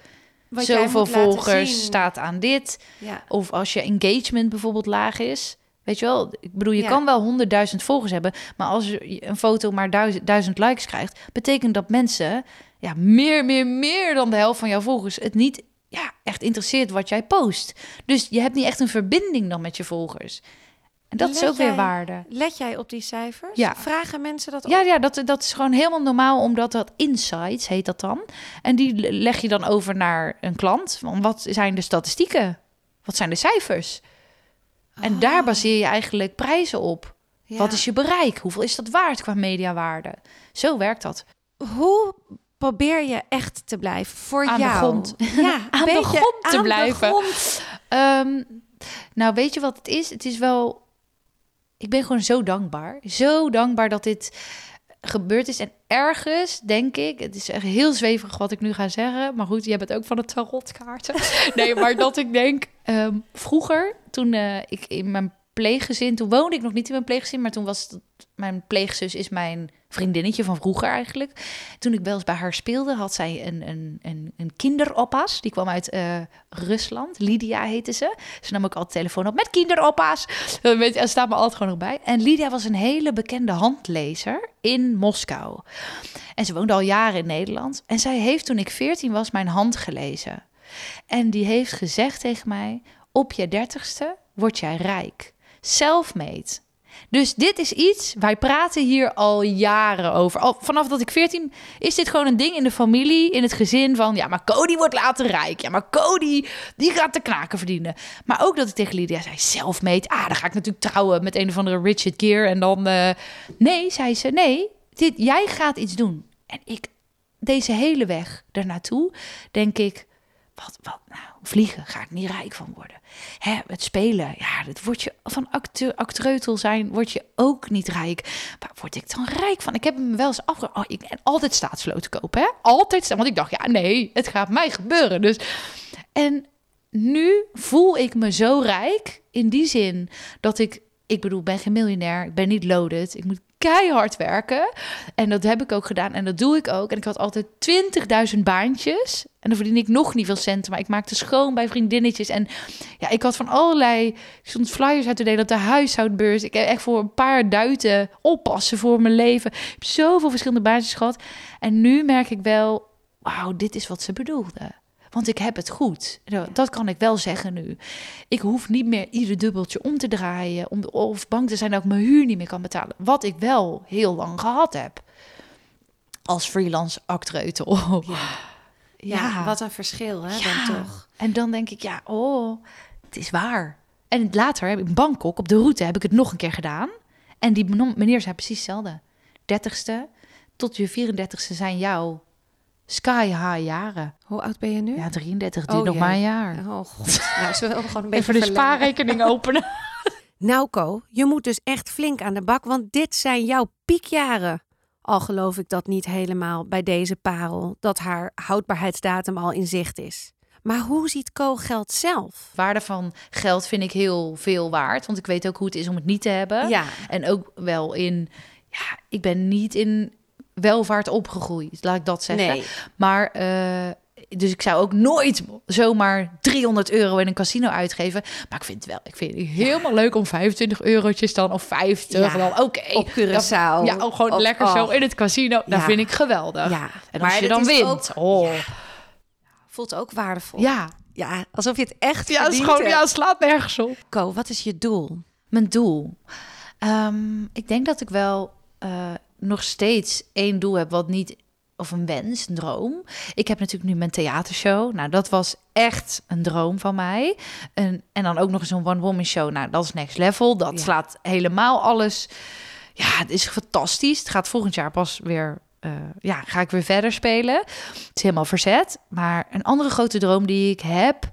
[0.48, 2.84] wat Zoveel volgers staat aan dit.
[2.98, 3.24] Ja.
[3.28, 5.56] Of als je engagement bijvoorbeeld laag is.
[5.82, 6.88] Weet je wel, ik bedoel, je Ja.
[6.88, 11.20] kan wel honderdduizend volgers hebben, maar als je een foto maar duizend, duizend likes krijgt,
[11.32, 12.44] betekent dat mensen,
[12.78, 16.90] ja, meer, meer, meer dan de helft van jouw volgers het niet ja, echt interesseert
[16.90, 17.80] wat jij post.
[18.04, 20.42] Dus je hebt niet echt een verbinding dan met je volgers.
[21.20, 22.24] En dat is ook weer jij- waarde.
[22.28, 23.50] Let jij op die cijfers?
[23.56, 23.74] Ja.
[23.76, 24.86] Vragen mensen dat Ja, op?
[24.86, 28.20] ja dat, dat is gewoon helemaal normaal, omdat dat insights heet dat dan.
[28.62, 30.96] En die leg je dan over naar een klant.
[31.00, 32.58] Van wat zijn de statistieken?
[33.04, 34.00] Wat zijn de cijfers?
[35.00, 37.14] En daar baseer je eigenlijk prijzen op.
[37.44, 37.56] Ja.
[37.56, 38.38] Wat is je bereik?
[38.38, 40.14] Hoeveel is dat waard qua mediawaarde?
[40.52, 41.24] Zo werkt dat.
[41.76, 42.14] Hoe
[42.58, 44.76] probeer je echt te blijven voor Aan de jou?
[44.76, 45.14] grond.
[45.18, 47.08] Ja, Aan de grond te aan de blijven.
[47.08, 47.62] grond.
[47.88, 48.42] Ehm,
[49.14, 50.10] nou, weet je wat het is?
[50.10, 50.82] Het is wel.
[51.84, 53.00] Ik ben gewoon zo dankbaar.
[53.02, 54.36] Zo dankbaar dat dit
[55.00, 55.58] gebeurd is.
[55.58, 59.34] En ergens denk ik, het is echt heel zweverig wat ik nu ga zeggen.
[59.34, 61.14] Maar goed, jij bent ook van de tarotkaarten.
[61.54, 66.56] Nee, maar dat ik denk, ehm, vroeger, toen eh, ik in mijn pleeggezin, toen woonde
[66.56, 67.98] ik nog niet in mijn pleeggezin, maar toen was
[68.34, 71.30] mijn pleegzus is mijn vriendinnetje van vroeger eigenlijk.
[71.78, 75.40] Toen ik wel eens bij haar speelde, had zij een, een, een, een kinderoppa's.
[75.40, 77.18] Die kwam uit eh, Rusland.
[77.18, 78.16] Lydia heette ze.
[78.40, 80.26] Ze nam ook altijd telefoon op met kinderoppa's.
[80.62, 81.98] Dat Er staat me altijd gewoon nog bij.
[82.04, 85.60] En Lydia was een hele bekende handlezer in Moskou.
[86.34, 87.82] En ze woonde al jaren in Nederland.
[87.86, 90.42] En zij heeft toen ik 14 was mijn hand gelezen.
[91.06, 95.33] En die heeft gezegd tegen mij: op je dertigste word jij rijk.
[95.66, 96.62] Self-made.
[97.08, 100.40] Dus dit is iets, wij praten hier al jaren over.
[100.40, 103.52] Al vanaf dat ik 14 is dit gewoon een ding in de familie, in het
[103.52, 104.14] gezin van...
[104.14, 105.60] ja, maar Cody wordt later rijk.
[105.60, 106.44] Ja, maar Cody,
[106.76, 107.94] die gaat de knaken verdienen.
[108.24, 110.08] Maar ook dat ik tegen Lydia zei, self-made.
[110.08, 112.46] Ah, dan ga ik natuurlijk trouwen met een of andere Richard Gere.
[112.46, 113.10] En dan, eh,
[113.58, 116.26] nee, zei ze, nee, dit, jij gaat iets doen.
[116.46, 116.86] En ik,
[117.38, 119.12] deze hele weg daarnaartoe,
[119.50, 120.06] denk ik...
[120.54, 122.96] Wat, wat, nou, vliegen ga ik niet rijk van worden.
[123.38, 127.88] Hè, het spelen, ja, dat word je van acteur, actreutel zijn, word je ook niet
[127.88, 128.54] rijk.
[128.58, 129.74] Waar word ik dan rijk van?
[129.74, 130.70] Ik heb hem wel eens afge...
[130.72, 132.48] Oh, ik en altijd staatsloten kopen, hè?
[132.62, 135.20] Altijd, want ik dacht, ja, nee, het gaat mij gebeuren.
[135.20, 135.36] Dus,
[136.12, 136.46] en
[136.90, 140.08] nu voel ik me zo rijk in die zin
[140.40, 144.72] dat ik, ik bedoel, ben geen miljonair, ik ben niet loaded, ik moet keihard werken.
[145.14, 146.90] En dat heb ik ook gedaan en dat doe ik ook.
[146.90, 147.46] En ik had altijd
[148.34, 149.26] 20.000 baantjes.
[149.40, 152.28] En dan verdien ik nog niet veel centen, maar ik maakte schoon bij vriendinnetjes.
[152.28, 152.46] En
[152.98, 156.42] ja, ik had van allerlei, ik stond flyers uit te delen op de huishoudbeurs.
[156.42, 159.50] Ik heb echt voor een paar duiten oppassen voor mijn leven.
[159.52, 161.22] Ik heb zoveel verschillende baantjes gehad.
[161.58, 162.86] En nu merk ik wel,
[163.18, 164.82] wauw, dit is wat ze bedoelde.
[165.14, 166.20] Want ik heb het goed.
[166.24, 167.76] Nou, Dat kan ik wel zeggen nu.
[168.28, 170.70] Ik hoef niet meer ieder dubbeltje om te draaien.
[170.70, 172.96] Om, of bang te zijn dat ik mijn huur niet meer kan betalen.
[172.98, 175.02] Wat ik wel heel lang gehad heb.
[176.22, 177.78] Als freelance actreutel.
[178.96, 180.66] Ja, wat een verschil, hè, Ja.
[180.66, 181.08] dan toch.
[181.16, 182.64] En dan denk ik, ja, oh,
[183.06, 183.76] het is waar.
[184.08, 186.52] En later heb ik in Bangkok, op de route, heb ik het nog een keer
[186.52, 186.88] gedaan.
[187.38, 187.64] En die
[187.96, 189.00] meneer zei precies hetzelfde.
[189.44, 190.08] Dertigste,
[190.56, 192.22] tot je 34ste zijn jouw
[192.86, 194.14] sky high jaren.
[194.24, 194.96] Hoe oud ben je nu?
[194.96, 196.00] Ja, 33, duurt Oh, nog ja.
[196.00, 196.58] maar een jaar.
[196.68, 197.20] Oh god.
[197.40, 198.62] Nou, zullen we gewoon een beetje Even de verlengen?
[198.64, 199.64] spaarrekening openen.
[200.38, 204.62] Nou Co, je moet dus echt flink aan de bak, want dit zijn jouw piekjaren.
[205.00, 209.98] Al geloof ik dat niet helemaal bij deze parel, dat haar houdbaarheidsdatum al in zicht
[209.98, 210.32] is.
[210.62, 212.50] Maar hoe ziet Co geld zelf?
[212.54, 215.88] Waarde van geld vind ik heel veel waard, want ik weet ook hoe het is
[215.88, 216.68] om het niet te hebben.
[216.68, 218.28] Ja, En ook wel in,
[218.70, 220.12] ja, ik ben niet in
[220.54, 222.46] welvaart opgegroeid, laat ik dat zeggen.
[222.46, 222.64] nee.
[222.96, 223.90] Maar, eh,
[224.28, 228.22] dus ik zou ook nooit zomaar 300 euro in een casino uitgeven.
[228.48, 231.62] Maar ik vind het wel, ik vind het helemaal leuk om 25 eurotjes dan, of
[231.62, 232.92] 50 Ja, dan, oké.
[232.92, 233.84] Op Curaçao.
[233.84, 235.56] Ja, ook gewoon lekker zo oh, in het casino.
[235.66, 235.84] Dat Ja.
[235.84, 236.70] vind ik geweldig.
[236.70, 237.82] Ja, En als je dan wint,
[238.16, 238.52] ook- oh.
[239.68, 240.60] voelt ook waardevol.
[240.60, 243.96] Ja, Ja, alsof je het echt ja, verdiend gewoon, ja, slaat nergens op.
[244.08, 245.18] Co, wat is je doel?
[245.48, 246.18] Mijn doel.
[246.78, 248.90] Ehm, ik denk dat ik wel eh,
[249.44, 251.36] nog steeds één doel heb, wat niet,
[251.76, 253.04] of een wens, een droom.
[253.34, 254.94] Ik heb natuurlijk nu mijn theatershow.
[254.94, 257.36] Nou, dat was echt een droom van mij.
[257.74, 259.50] En, en dan ook nog eens een one-woman show.
[259.50, 260.56] Nou, dat is next level.
[260.56, 260.78] Dat Ja.
[260.78, 262.28] slaat helemaal alles.
[262.94, 264.18] Ja, het is fantastisch.
[264.18, 265.58] Het gaat volgend jaar pas weer.
[265.80, 267.54] eh, ja, ga ik weer verder spelen.
[267.64, 268.98] Het is helemaal verzet.
[269.08, 271.30] Maar een andere grote droom die ik heb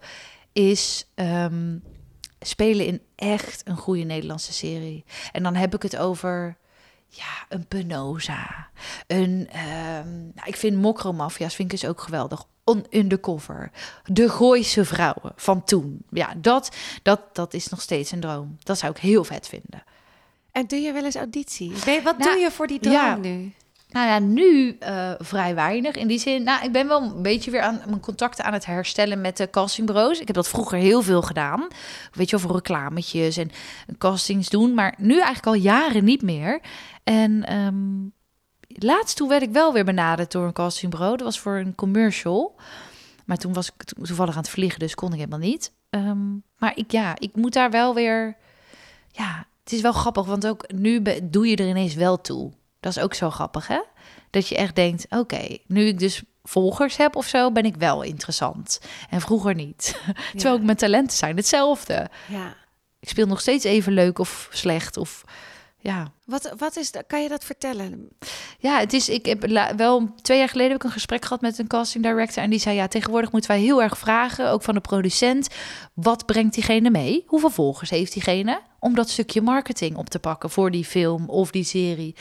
[0.54, 1.78] is ehm,
[2.39, 5.06] spelen in echt een goede Nederlandse serie.
[5.32, 6.58] En dan heb ik het over
[7.12, 8.69] ja, een Penosa.
[9.08, 12.45] Een, ehm, nou, ik vind Mokro-mafia's vind ik dus ook geweldig.
[12.63, 13.71] On undercover.
[14.04, 16.06] De Gooise vrouwen van toen.
[16.10, 18.58] Ja, dat, dat, dat is nog steeds een droom.
[18.63, 19.84] Dat zou ik heel vet vinden.
[20.52, 21.71] En doe je wel eens auditie?
[22.04, 23.15] Wat Nou, doe je voor die droom ja.
[23.15, 23.54] nu?
[23.91, 25.95] Nou ja, nu eh, vrij weinig.
[25.95, 28.65] In die zin, nou, ik ben wel een beetje weer aan mijn contacten aan het
[28.65, 30.19] herstellen met de castingbureaus.
[30.19, 31.67] Ik heb dat vroeger heel veel gedaan.
[32.13, 33.51] Weet je wel, voor reclametjes en
[33.97, 34.73] castings doen.
[34.73, 36.60] Maar nu eigenlijk al jaren niet meer.
[37.04, 38.08] En ehm,
[38.67, 41.17] laatst toen werd ik wel weer benaderd door een castingbureau.
[41.17, 42.56] Dat was voor een commercial.
[43.25, 45.73] Maar toen was ik to- toevallig aan het vliegen, dus kon ik helemaal niet.
[45.89, 48.38] Ehm, maar ik, ja, ik moet daar wel weer...
[49.12, 52.51] Ja, het is wel grappig, want ook nu doe je er ineens wel toe.
[52.82, 53.80] Dat is ook zo grappig, hè?
[54.30, 58.02] Dat je echt denkt, oké, nu ik dus volgers heb of zo, ben ik wel
[58.02, 58.80] interessant.
[59.10, 60.02] En vroeger niet.
[60.32, 62.10] Terwijl ook mijn talenten zijn hetzelfde.
[62.28, 62.56] Ja.
[63.00, 65.24] Ik speel nog steeds even leuk of slecht of...
[65.84, 68.10] Ja, Wat, wat is, de- kan je dat vertellen?
[68.60, 71.41] ja het is, ik heb la- wel twee jaar geleden heb ik een gesprek gehad
[71.41, 74.62] met een casting director en die zei ja, tegenwoordig moeten wij heel erg vragen, ook
[74.63, 75.48] van de producent,
[75.94, 77.24] wat brengt diegene mee?
[77.28, 78.62] Hoeveel volgers heeft diegene?
[78.80, 82.15] Om dat stukje marketing op te pakken voor die film of die serie.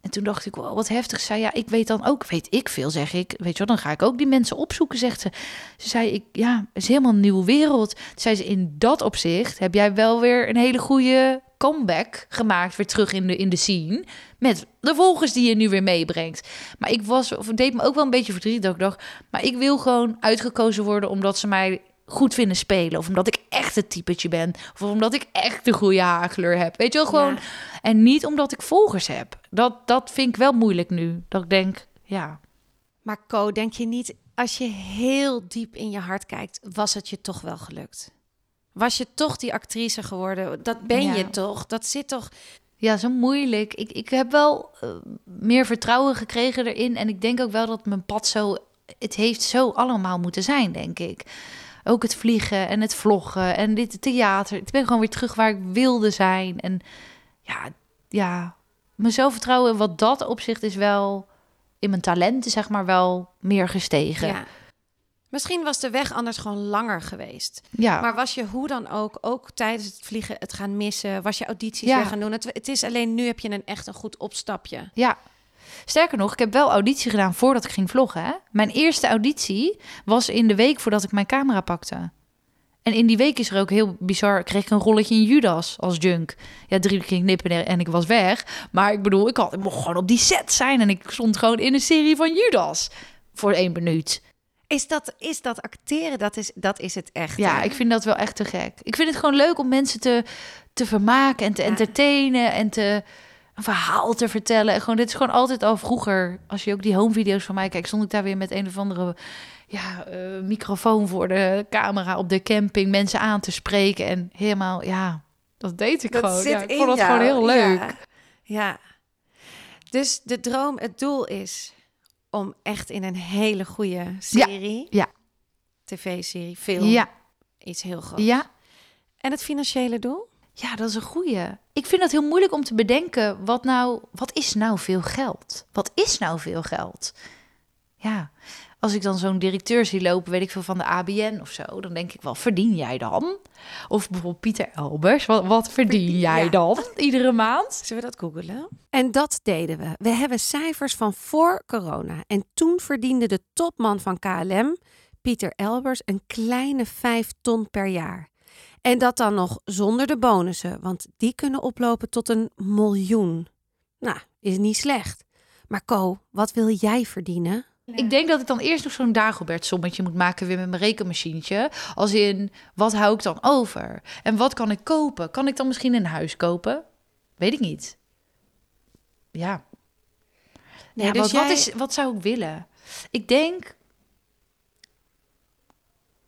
[0.00, 1.20] En toen dacht ik, wow, wat heftig.
[1.20, 3.34] Ze zei, ja, ik weet dan ook, weet ik veel, zeg ik.
[3.36, 5.30] Weet je wel, dan ga ik ook die mensen opzoeken, zegt ze.
[5.76, 7.94] Ze zei, ik, ja, het is helemaal een nieuwe wereld.
[7.94, 12.76] Toen zei ze, in dat opzicht heb jij wel weer een hele goede comeback gemaakt,
[12.76, 14.04] weer terug in de, in de scene.
[14.38, 16.48] Met de volgers die je nu weer meebrengt.
[16.78, 19.02] Maar ik was, of het deed me ook wel een beetje verdriet dat ik dacht,
[19.30, 22.98] maar ik wil gewoon uitgekozen worden omdat ze mij goed vinden spelen.
[22.98, 24.52] Of omdat ik echt het typetje ben.
[24.74, 26.76] Of omdat ik echt de goede haarkleur heb.
[26.76, 27.34] Weet je wel, gewoon.
[27.34, 27.40] Ja.
[27.82, 29.38] En niet omdat ik volgers heb.
[29.50, 31.22] Dat, dat vind ik wel moeilijk nu.
[31.28, 32.40] Dat ik denk, ja.
[33.02, 37.08] Maar Co, denk je niet, als je heel diep in je hart kijkt, was het
[37.08, 38.10] je toch wel gelukt?
[38.72, 40.62] Was je toch die actrice geworden?
[40.62, 41.14] Dat ben Ja.
[41.14, 41.66] je toch?
[41.66, 42.28] Dat zit toch...
[42.76, 43.74] Ja, zo moeilijk.
[43.74, 44.90] Ik, ik heb wel eh,
[45.24, 46.96] meer vertrouwen gekregen erin.
[46.96, 48.56] En ik denk ook wel dat mijn pad zo...
[48.98, 51.24] Het heeft zo allemaal moeten zijn, denk ik.
[51.84, 54.56] Ook het vliegen en het vloggen en dit theater.
[54.56, 56.60] Ik ben gewoon weer terug waar ik wilde zijn.
[56.60, 56.80] En
[57.40, 57.68] ja,
[58.08, 58.54] ja
[58.94, 61.28] mijn zelfvertrouwen wat dat opzicht is wel...
[61.78, 64.28] In mijn talenten, zeg maar, wel meer gestegen.
[64.28, 64.44] Ja.
[65.28, 67.60] Misschien was de weg anders gewoon langer geweest.
[67.70, 68.00] ja.
[68.00, 71.22] Maar was je hoe dan ook, ook tijdens het vliegen het gaan missen?
[71.22, 71.96] Was je audities Ja.
[71.96, 72.32] weer gaan doen?
[72.32, 74.90] Het, het is alleen nu heb je een echt een goed opstapje.
[74.94, 75.18] Ja.
[75.84, 78.24] Sterker nog, ik heb wel auditie gedaan voordat ik ging vloggen.
[78.24, 78.32] Hè?
[78.50, 82.10] Mijn eerste auditie was in de week voordat ik mijn camera pakte.
[82.82, 85.76] En in die week is er ook heel bizar, kreeg ik een rolletje in Judas
[85.78, 86.36] als junk.
[86.66, 88.68] Ja, drie keer knippen en ik was weg.
[88.72, 91.36] Maar ik bedoel, ik, had, ik mocht gewoon op die set zijn en ik stond
[91.36, 92.90] gewoon in een serie van Judas
[93.34, 94.22] voor één minuut.
[94.66, 96.18] Is dat, is dat acteren?
[96.18, 97.36] Dat is, dat is het echt.
[97.36, 97.64] Ja, hè?
[97.64, 98.72] ik vind dat wel echt te gek.
[98.82, 100.24] Ik vind het gewoon leuk om mensen te,
[100.72, 101.68] te vermaken en te Ja.
[101.68, 103.02] entertainen en te
[103.54, 104.74] een verhaal te vertellen.
[104.74, 106.40] En gewoon, dit is gewoon altijd al vroeger.
[106.46, 108.66] Als je ook die home video's van mij kijkt, stond ik daar weer met een
[108.66, 109.16] of andere
[109.66, 114.06] ja, eh, microfoon voor de camera op de camping mensen aan te spreken.
[114.06, 115.22] En helemaal, ja,
[115.58, 116.42] dat deed ik gewoon.
[116.42, 117.78] Ja, ik vond dat gewoon heel leuk.
[117.78, 117.96] Ja.
[118.42, 118.78] ja.
[119.90, 121.72] Dus de droom, het doel is
[122.30, 125.06] om echt in een hele goede serie, ja.
[125.84, 127.08] tv-serie, film, Ja,
[127.58, 128.22] iets heel groots.
[128.22, 128.50] ja.
[129.18, 130.28] En het financiële doel?
[130.60, 131.46] Ja, dat is een goeie.
[131.72, 135.66] Ik vind het heel moeilijk om te bedenken wat nou, wat is nou veel geld?
[135.72, 137.12] Wat is nou veel geld?
[137.94, 138.30] Ja,
[138.78, 141.80] als ik dan zo'n directeur zie lopen, weet ik veel van de ABN of zo,
[141.80, 143.38] dan denk ik wel, verdien jij dan?
[143.88, 146.50] Of bijvoorbeeld Pieter Elbers, wat, wat verdien jij ja.
[146.50, 147.74] dan iedere maand?
[147.74, 148.68] Zullen we dat googelen?
[148.90, 149.92] En dat deden we.
[149.96, 152.24] We hebben cijfers van voor corona.
[152.26, 154.76] En toen verdiende de topman van KLM,
[155.20, 158.28] Pieter Elbers, een kleine 5 ton per jaar.
[158.80, 163.48] En dat dan nog zonder de bonussen, want die kunnen oplopen tot een miljoen.
[163.98, 165.24] Nou, is niet slecht.
[165.68, 167.64] Maar Co, wat wil jij verdienen?
[167.84, 170.82] Ik denk dat ik dan eerst nog zo'n Dagobert sommetje moet maken weer met mijn
[170.82, 171.70] rekenmachientje.
[171.94, 174.02] Als in, wat hou ik dan over?
[174.22, 175.30] En wat kan ik kopen?
[175.30, 176.84] Kan ik dan misschien een huis kopen?
[177.36, 177.98] Weet ik niet.
[179.30, 179.64] Ja.
[180.94, 182.66] Nee, ja dus jij- wat, is, wat zou ik willen?
[183.10, 183.76] Ik denk,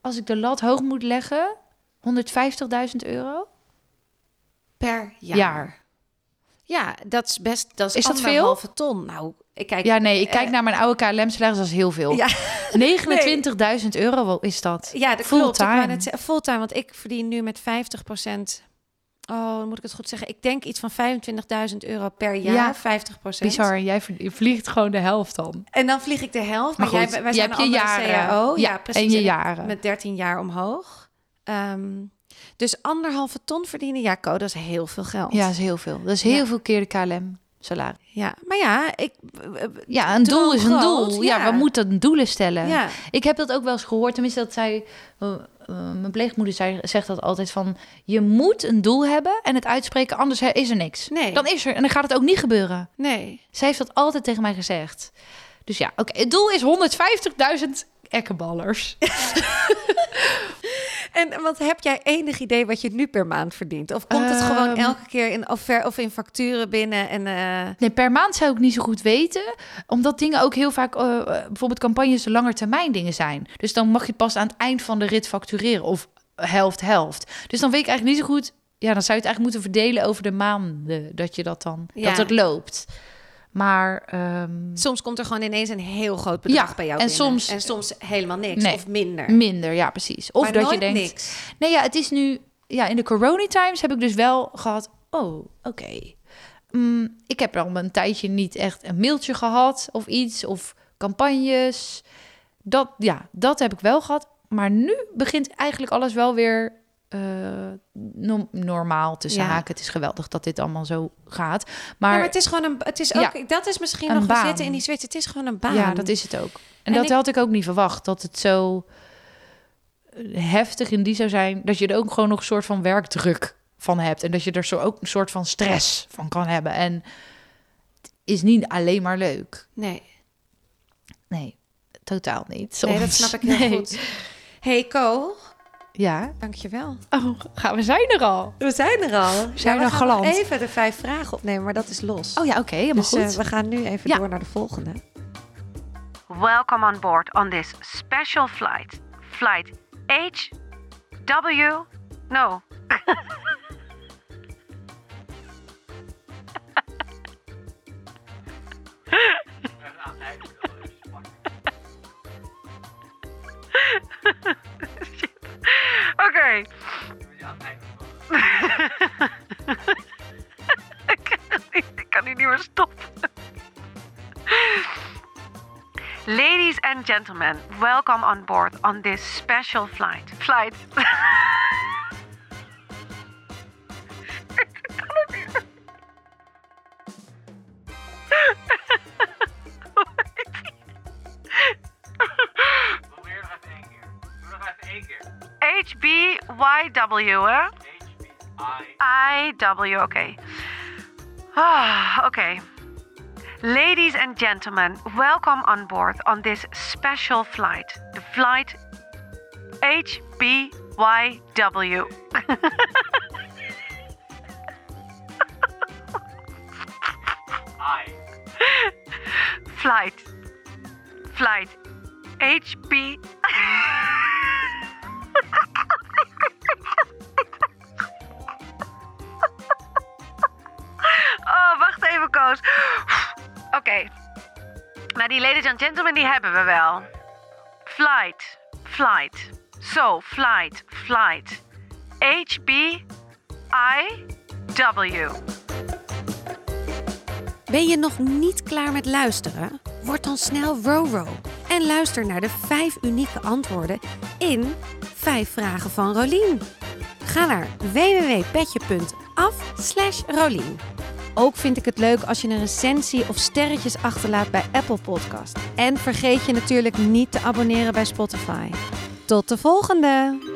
[0.00, 1.56] als ik de lat hoog moet leggen,
[2.10, 3.48] 150.000 euro
[4.76, 5.36] Per jaar.
[5.36, 5.80] jaar.
[6.64, 7.68] Ja, dat is best.
[7.74, 8.58] Dat is, Is dat veel?
[8.74, 9.04] ton.
[9.06, 9.84] Nou, ik kijk.
[9.84, 12.12] Ja, nee, ik kijk Eh, naar mijn oude KLM-salaris, dat is heel veel.
[12.12, 12.28] Ja,
[13.82, 14.90] 29.000 euro is dat.
[14.92, 15.56] ja dat klopt.
[15.56, 16.00] Fulltime.
[16.00, 18.62] zeggen, Fulltime, want ik verdien nu met 50%
[19.30, 20.28] Oh, moet ik het goed zeggen.
[20.28, 20.90] Ik denk iets van
[21.70, 22.54] 25.000 euro per jaar.
[22.54, 25.64] Ja, 50% Bizar, jij vliegt gewoon de helft dan.
[25.70, 26.78] En dan vlieg ik de helft.
[26.78, 28.26] Maar, Maar goed, jij, wij zijn je jaren.
[28.28, 28.56] CAO.
[28.56, 29.02] Ja, Ja, precies.
[29.02, 29.66] en je jaren.
[29.66, 31.10] Met 13 jaar omhoog.
[31.44, 31.90] Ehm,
[32.56, 35.32] dus anderhalve ton verdienen, ja, Co, dat is heel veel geld.
[35.32, 36.00] Ja, dat is heel veel.
[36.04, 36.46] Dat is heel Ja.
[36.46, 37.96] veel keer de KLM-salaris.
[38.02, 38.34] ja.
[38.46, 39.12] Maar ja, ik...
[39.54, 41.22] eh, Ja, een doel is een doel.
[41.22, 41.50] Ja, ja.
[41.50, 42.68] we moeten doelen stellen.
[42.68, 44.12] Ja, Ik heb dat ook wel eens gehoord.
[44.14, 44.84] Tenminste, dat zij...
[45.18, 47.76] eh, eh, mijn pleegmoeder zei, zegt dat altijd van...
[48.04, 51.08] Je moet een doel hebben en het uitspreken, anders is er niks.
[51.08, 51.32] nee.
[51.32, 52.88] Dan is er, en dan gaat het ook niet gebeuren.
[52.96, 53.40] nee.
[53.50, 55.12] Zij heeft dat altijd tegen mij gezegd.
[55.64, 56.18] Dus ja, oké.
[56.18, 56.62] Het doel is
[57.64, 57.68] 150.000
[58.08, 58.96] ekkenballers.
[61.12, 63.94] En wat heb jij enig idee wat je nu per maand verdient?
[63.94, 64.78] Of komt het gewoon Ehm.
[64.78, 67.08] elke keer in offer of in facturen binnen?
[67.08, 69.54] En eh, Nee, per maand zou ik niet zo goed weten.
[69.86, 73.46] Omdat dingen ook heel vaak, eh, eh, bijvoorbeeld campagnes, lange termijn dingen zijn.
[73.56, 75.84] Dus dan mag je pas aan het eind van de rit factureren.
[75.84, 77.30] Of helft-helft.
[77.46, 78.52] Dus dan weet ik eigenlijk niet zo goed.
[78.78, 81.10] Ja, dan zou je het eigenlijk moeten verdelen over de maanden.
[81.14, 82.08] Dat je dat dan, Ja.
[82.08, 82.86] dat het loopt.
[83.52, 87.06] Maar ehm, soms komt er gewoon ineens een heel groot bedrag Ja, bij jou en
[87.06, 87.24] binnen.
[87.26, 88.74] soms- en soms helemaal niks Nee.
[88.74, 89.30] of minder.
[89.32, 90.30] minder, ja, precies.
[90.30, 90.98] Of Maar dat je denkt.
[91.00, 91.52] niks.
[91.58, 92.40] Nee, ja, het is nu.
[92.66, 94.90] Ja, in de corona times heb ik dus wel gehad.
[95.10, 95.98] Oh, oké.
[96.70, 102.02] Mm, ik heb al een tijdje niet echt een mailtje gehad of iets of campagnes.
[102.62, 104.28] Dat, ja, dat heb ik wel gehad.
[104.48, 106.72] Maar nu begint eigenlijk alles wel weer
[107.12, 107.20] eh,
[108.14, 109.44] no- normaal te Ja.
[109.44, 109.74] haken.
[109.74, 111.64] Het is geweldig dat dit allemaal zo gaat.
[111.66, 112.76] Maar, Maar, maar het is gewoon een.
[112.78, 113.48] Het is ook.
[113.48, 114.40] Dat is misschien Een nog baan.
[114.40, 115.02] gezitten in die switch.
[115.02, 115.74] Het is gewoon een baan.
[115.74, 116.50] ja, dat is het ook.
[116.54, 118.04] En, En dat ik- had ik ook niet verwacht.
[118.04, 118.84] Dat het zo
[120.32, 121.60] heftig in die zou zijn.
[121.64, 124.22] Dat je er ook gewoon nog een soort van werkdruk van hebt.
[124.22, 126.72] En dat je er zo ook een soort van stress van kan hebben.
[126.72, 126.92] En
[128.02, 129.68] het is niet alleen maar leuk.
[129.74, 130.02] Nee,
[131.28, 131.56] Nee,
[132.04, 132.82] totaal niet.
[132.82, 133.28] nee, dat soms.
[133.28, 133.78] snap ik heel Nee.
[133.78, 133.98] goed.
[134.60, 135.34] Hey Co,
[135.92, 136.32] Ja.
[136.38, 136.96] dankjewel.
[137.10, 138.54] Oh, gaan we zijn er al.
[138.58, 139.50] We zijn er al.
[139.54, 140.24] zijn we er gaan nog galant.
[140.36, 142.38] even de vijf vragen opnemen, maar dat is los.
[142.38, 144.16] Oh ja, oké, helemaal dus eh, we gaan nu even Ja.
[144.16, 144.92] door naar de volgende.
[146.26, 149.00] Welcome on board on this special flight.
[149.30, 149.70] Flight
[150.06, 150.48] H
[151.24, 151.60] W
[152.28, 152.62] No.
[166.28, 166.62] Oké.
[171.06, 173.30] ik, kan niet, ik kan nu niet meer stoppen.
[176.24, 180.30] Ladies and gentlemen, welcome on board on this special flight.
[180.38, 180.74] Flight.
[196.52, 197.68] HBYW, hè?
[198.56, 198.96] HBI.
[199.58, 200.34] IW, oké.
[201.54, 202.60] Ah, oké.
[203.60, 208.00] Ladies and gentlemen, welcome on board on this special flight.
[208.12, 208.76] The flight
[209.80, 210.70] HBYW.
[219.82, 220.14] Flight.
[221.34, 221.68] Flight
[222.38, 223.18] HB.
[235.72, 237.02] And gentlemen, die hebben we wel.
[237.84, 238.58] Flight.
[238.82, 239.50] Flight.
[239.78, 240.84] So, flight.
[240.86, 241.62] Flight.
[242.18, 242.68] HB.
[243.98, 245.30] I-W.
[247.64, 249.80] Ben je nog niet klaar met luisteren?
[250.02, 251.26] Word dan snel Roro
[251.68, 253.98] en luister naar de vijf unieke antwoorden
[254.38, 254.74] in
[255.14, 256.60] vijf vragen van Rolien.
[257.24, 260.91] Ga naar www.petje.af slash Rolien.
[261.34, 265.58] Ook vind ik het leuk als je een recensie of sterretjes achterlaat bij Apple Podcast.
[265.74, 268.70] En vergeet je natuurlijk niet te abonneren bij Spotify.
[269.24, 270.51] Tot de volgende!